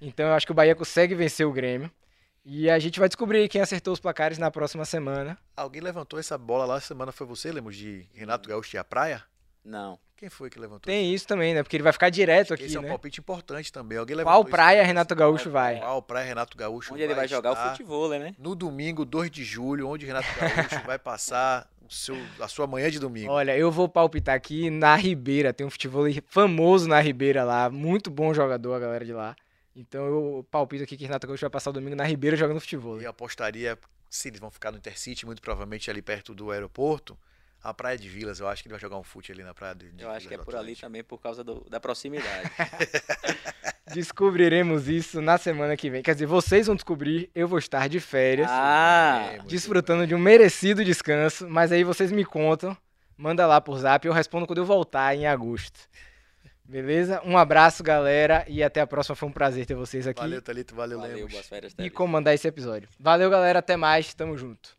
Então 0.00 0.26
eu 0.26 0.32
acho 0.32 0.46
que 0.46 0.52
o 0.52 0.54
Bahia 0.54 0.74
consegue 0.74 1.14
vencer 1.14 1.46
o 1.46 1.52
Grêmio. 1.52 1.90
E 2.44 2.70
a 2.70 2.78
gente 2.78 2.98
vai 2.98 3.08
descobrir 3.08 3.48
quem 3.48 3.60
acertou 3.60 3.92
os 3.92 4.00
placares 4.00 4.38
na 4.38 4.50
próxima 4.50 4.84
semana. 4.84 5.38
Alguém 5.56 5.82
levantou 5.82 6.18
essa 6.18 6.38
bola 6.38 6.64
lá 6.64 6.80
semana, 6.80 7.12
foi 7.12 7.26
você, 7.26 7.52
Lemos, 7.52 7.76
de 7.76 8.06
Renato 8.14 8.48
Gaúcho 8.48 8.74
e 8.74 8.78
a 8.78 8.84
praia? 8.84 9.22
Não. 9.64 9.98
Quem 10.20 10.28
foi 10.28 10.50
que 10.50 10.58
levantou? 10.58 10.80
Tem 10.80 11.14
isso 11.14 11.26
também, 11.26 11.54
né? 11.54 11.62
Porque 11.62 11.74
ele 11.74 11.82
vai 11.82 11.94
ficar 11.94 12.10
direto 12.10 12.52
Esse 12.52 12.64
aqui, 12.64 12.76
é 12.76 12.78
um 12.78 12.82
né? 12.82 12.88
palpite 12.90 13.20
importante 13.20 13.72
também. 13.72 13.96
Alguém 13.96 14.18
Qual 14.18 14.44
praia? 14.44 14.84
Renato 14.84 15.14
Gaúcho 15.14 15.48
vai? 15.48 15.78
Qual 15.78 16.02
praia 16.02 16.26
Renato 16.26 16.58
Gaúcho 16.58 16.92
Onde 16.92 17.02
ele 17.02 17.14
vai 17.14 17.26
jogar 17.26 17.52
o 17.52 17.56
futebol, 17.70 18.10
né? 18.10 18.34
No 18.38 18.54
domingo, 18.54 19.06
2 19.06 19.30
de 19.30 19.42
julho, 19.42 19.88
onde 19.88 20.04
Renato 20.04 20.28
Gaúcho 20.38 20.84
vai 20.84 20.98
passar 20.98 21.66
o 21.82 21.90
seu, 21.90 22.18
a 22.38 22.46
sua 22.48 22.66
manhã 22.66 22.90
de 22.90 22.98
domingo. 22.98 23.32
Olha, 23.32 23.56
eu 23.56 23.72
vou 23.72 23.88
palpitar 23.88 24.34
aqui 24.34 24.68
na 24.68 24.94
Ribeira. 24.94 25.54
Tem 25.54 25.66
um 25.66 25.70
futebol 25.70 26.04
famoso 26.26 26.86
na 26.86 27.00
Ribeira 27.00 27.42
lá. 27.42 27.70
Muito 27.70 28.10
bom 28.10 28.34
jogador, 28.34 28.74
a 28.74 28.78
galera 28.78 29.06
de 29.06 29.14
lá. 29.14 29.34
Então 29.74 30.04
eu 30.04 30.46
palpito 30.50 30.84
aqui 30.84 30.98
que 30.98 31.04
Renato 31.04 31.26
Gaúcho 31.26 31.40
vai 31.40 31.50
passar 31.50 31.70
o 31.70 31.72
domingo 31.72 31.96
na 31.96 32.04
Ribeira 32.04 32.36
jogando 32.36 32.60
futebol. 32.60 33.00
E 33.00 33.06
apostaria, 33.06 33.78
se 34.10 34.28
eles 34.28 34.38
vão 34.38 34.50
ficar 34.50 34.70
no 34.70 34.76
Intercity, 34.76 35.24
muito 35.24 35.40
provavelmente 35.40 35.90
ali 35.90 36.02
perto 36.02 36.34
do 36.34 36.50
aeroporto, 36.50 37.16
a 37.62 37.74
Praia 37.74 37.96
de 37.98 38.08
Vilas. 38.08 38.40
Eu 38.40 38.48
acho 38.48 38.62
que 38.62 38.68
ele 38.68 38.74
vai 38.74 38.80
jogar 38.80 38.96
um 38.96 39.02
fute 39.02 39.32
ali 39.32 39.42
na 39.42 39.52
Praia 39.54 39.74
de, 39.74 39.90
de 39.90 40.02
Eu 40.02 40.10
acho 40.10 40.26
que 40.26 40.34
é 40.34 40.36
Vilas 40.36 40.44
por 40.46 40.56
ali 40.56 40.74
também, 40.76 41.04
por 41.04 41.18
causa 41.20 41.42
do- 41.44 41.66
da 41.68 41.78
proximidade. 41.80 42.50
Descobriremos 43.92 44.88
isso 44.88 45.20
na 45.20 45.36
semana 45.36 45.76
que 45.76 45.90
vem. 45.90 46.02
Quer 46.02 46.14
dizer, 46.14 46.26
vocês 46.26 46.66
vão 46.66 46.76
descobrir, 46.76 47.28
eu 47.34 47.48
vou 47.48 47.58
estar 47.58 47.88
de 47.88 47.98
férias, 47.98 48.48
ah! 48.50 49.30
É, 49.34 49.38
desfrutando 49.40 50.06
de 50.06 50.14
um 50.14 50.18
merecido 50.18 50.84
descanso. 50.84 51.48
Mas 51.48 51.72
aí 51.72 51.82
vocês 51.82 52.12
me 52.12 52.24
contam, 52.24 52.76
manda 53.16 53.46
lá 53.46 53.60
por 53.60 53.76
zap, 53.78 54.06
eu 54.06 54.12
respondo 54.12 54.46
quando 54.46 54.58
eu 54.58 54.64
voltar 54.64 55.14
em 55.16 55.26
agosto. 55.26 55.80
Beleza? 56.64 57.20
Um 57.24 57.36
abraço, 57.36 57.82
galera, 57.82 58.44
e 58.46 58.62
até 58.62 58.80
a 58.80 58.86
próxima. 58.86 59.16
Foi 59.16 59.28
um 59.28 59.32
prazer 59.32 59.66
ter 59.66 59.74
vocês 59.74 60.06
aqui 60.06 60.20
Valeu, 60.20 60.40
Thalito, 60.40 60.72
valeu, 60.72 61.00
Valeu, 61.00 61.16
Lemos. 61.16 61.32
boas 61.32 61.48
férias, 61.48 61.72
e 61.72 61.76
Tele. 61.76 61.90
comandar 61.90 62.32
esse 62.32 62.46
episódio. 62.46 62.88
Valeu, 62.98 63.28
galera, 63.28 63.58
até 63.58 63.76
mais, 63.76 64.14
tamo 64.14 64.38
junto. 64.38 64.78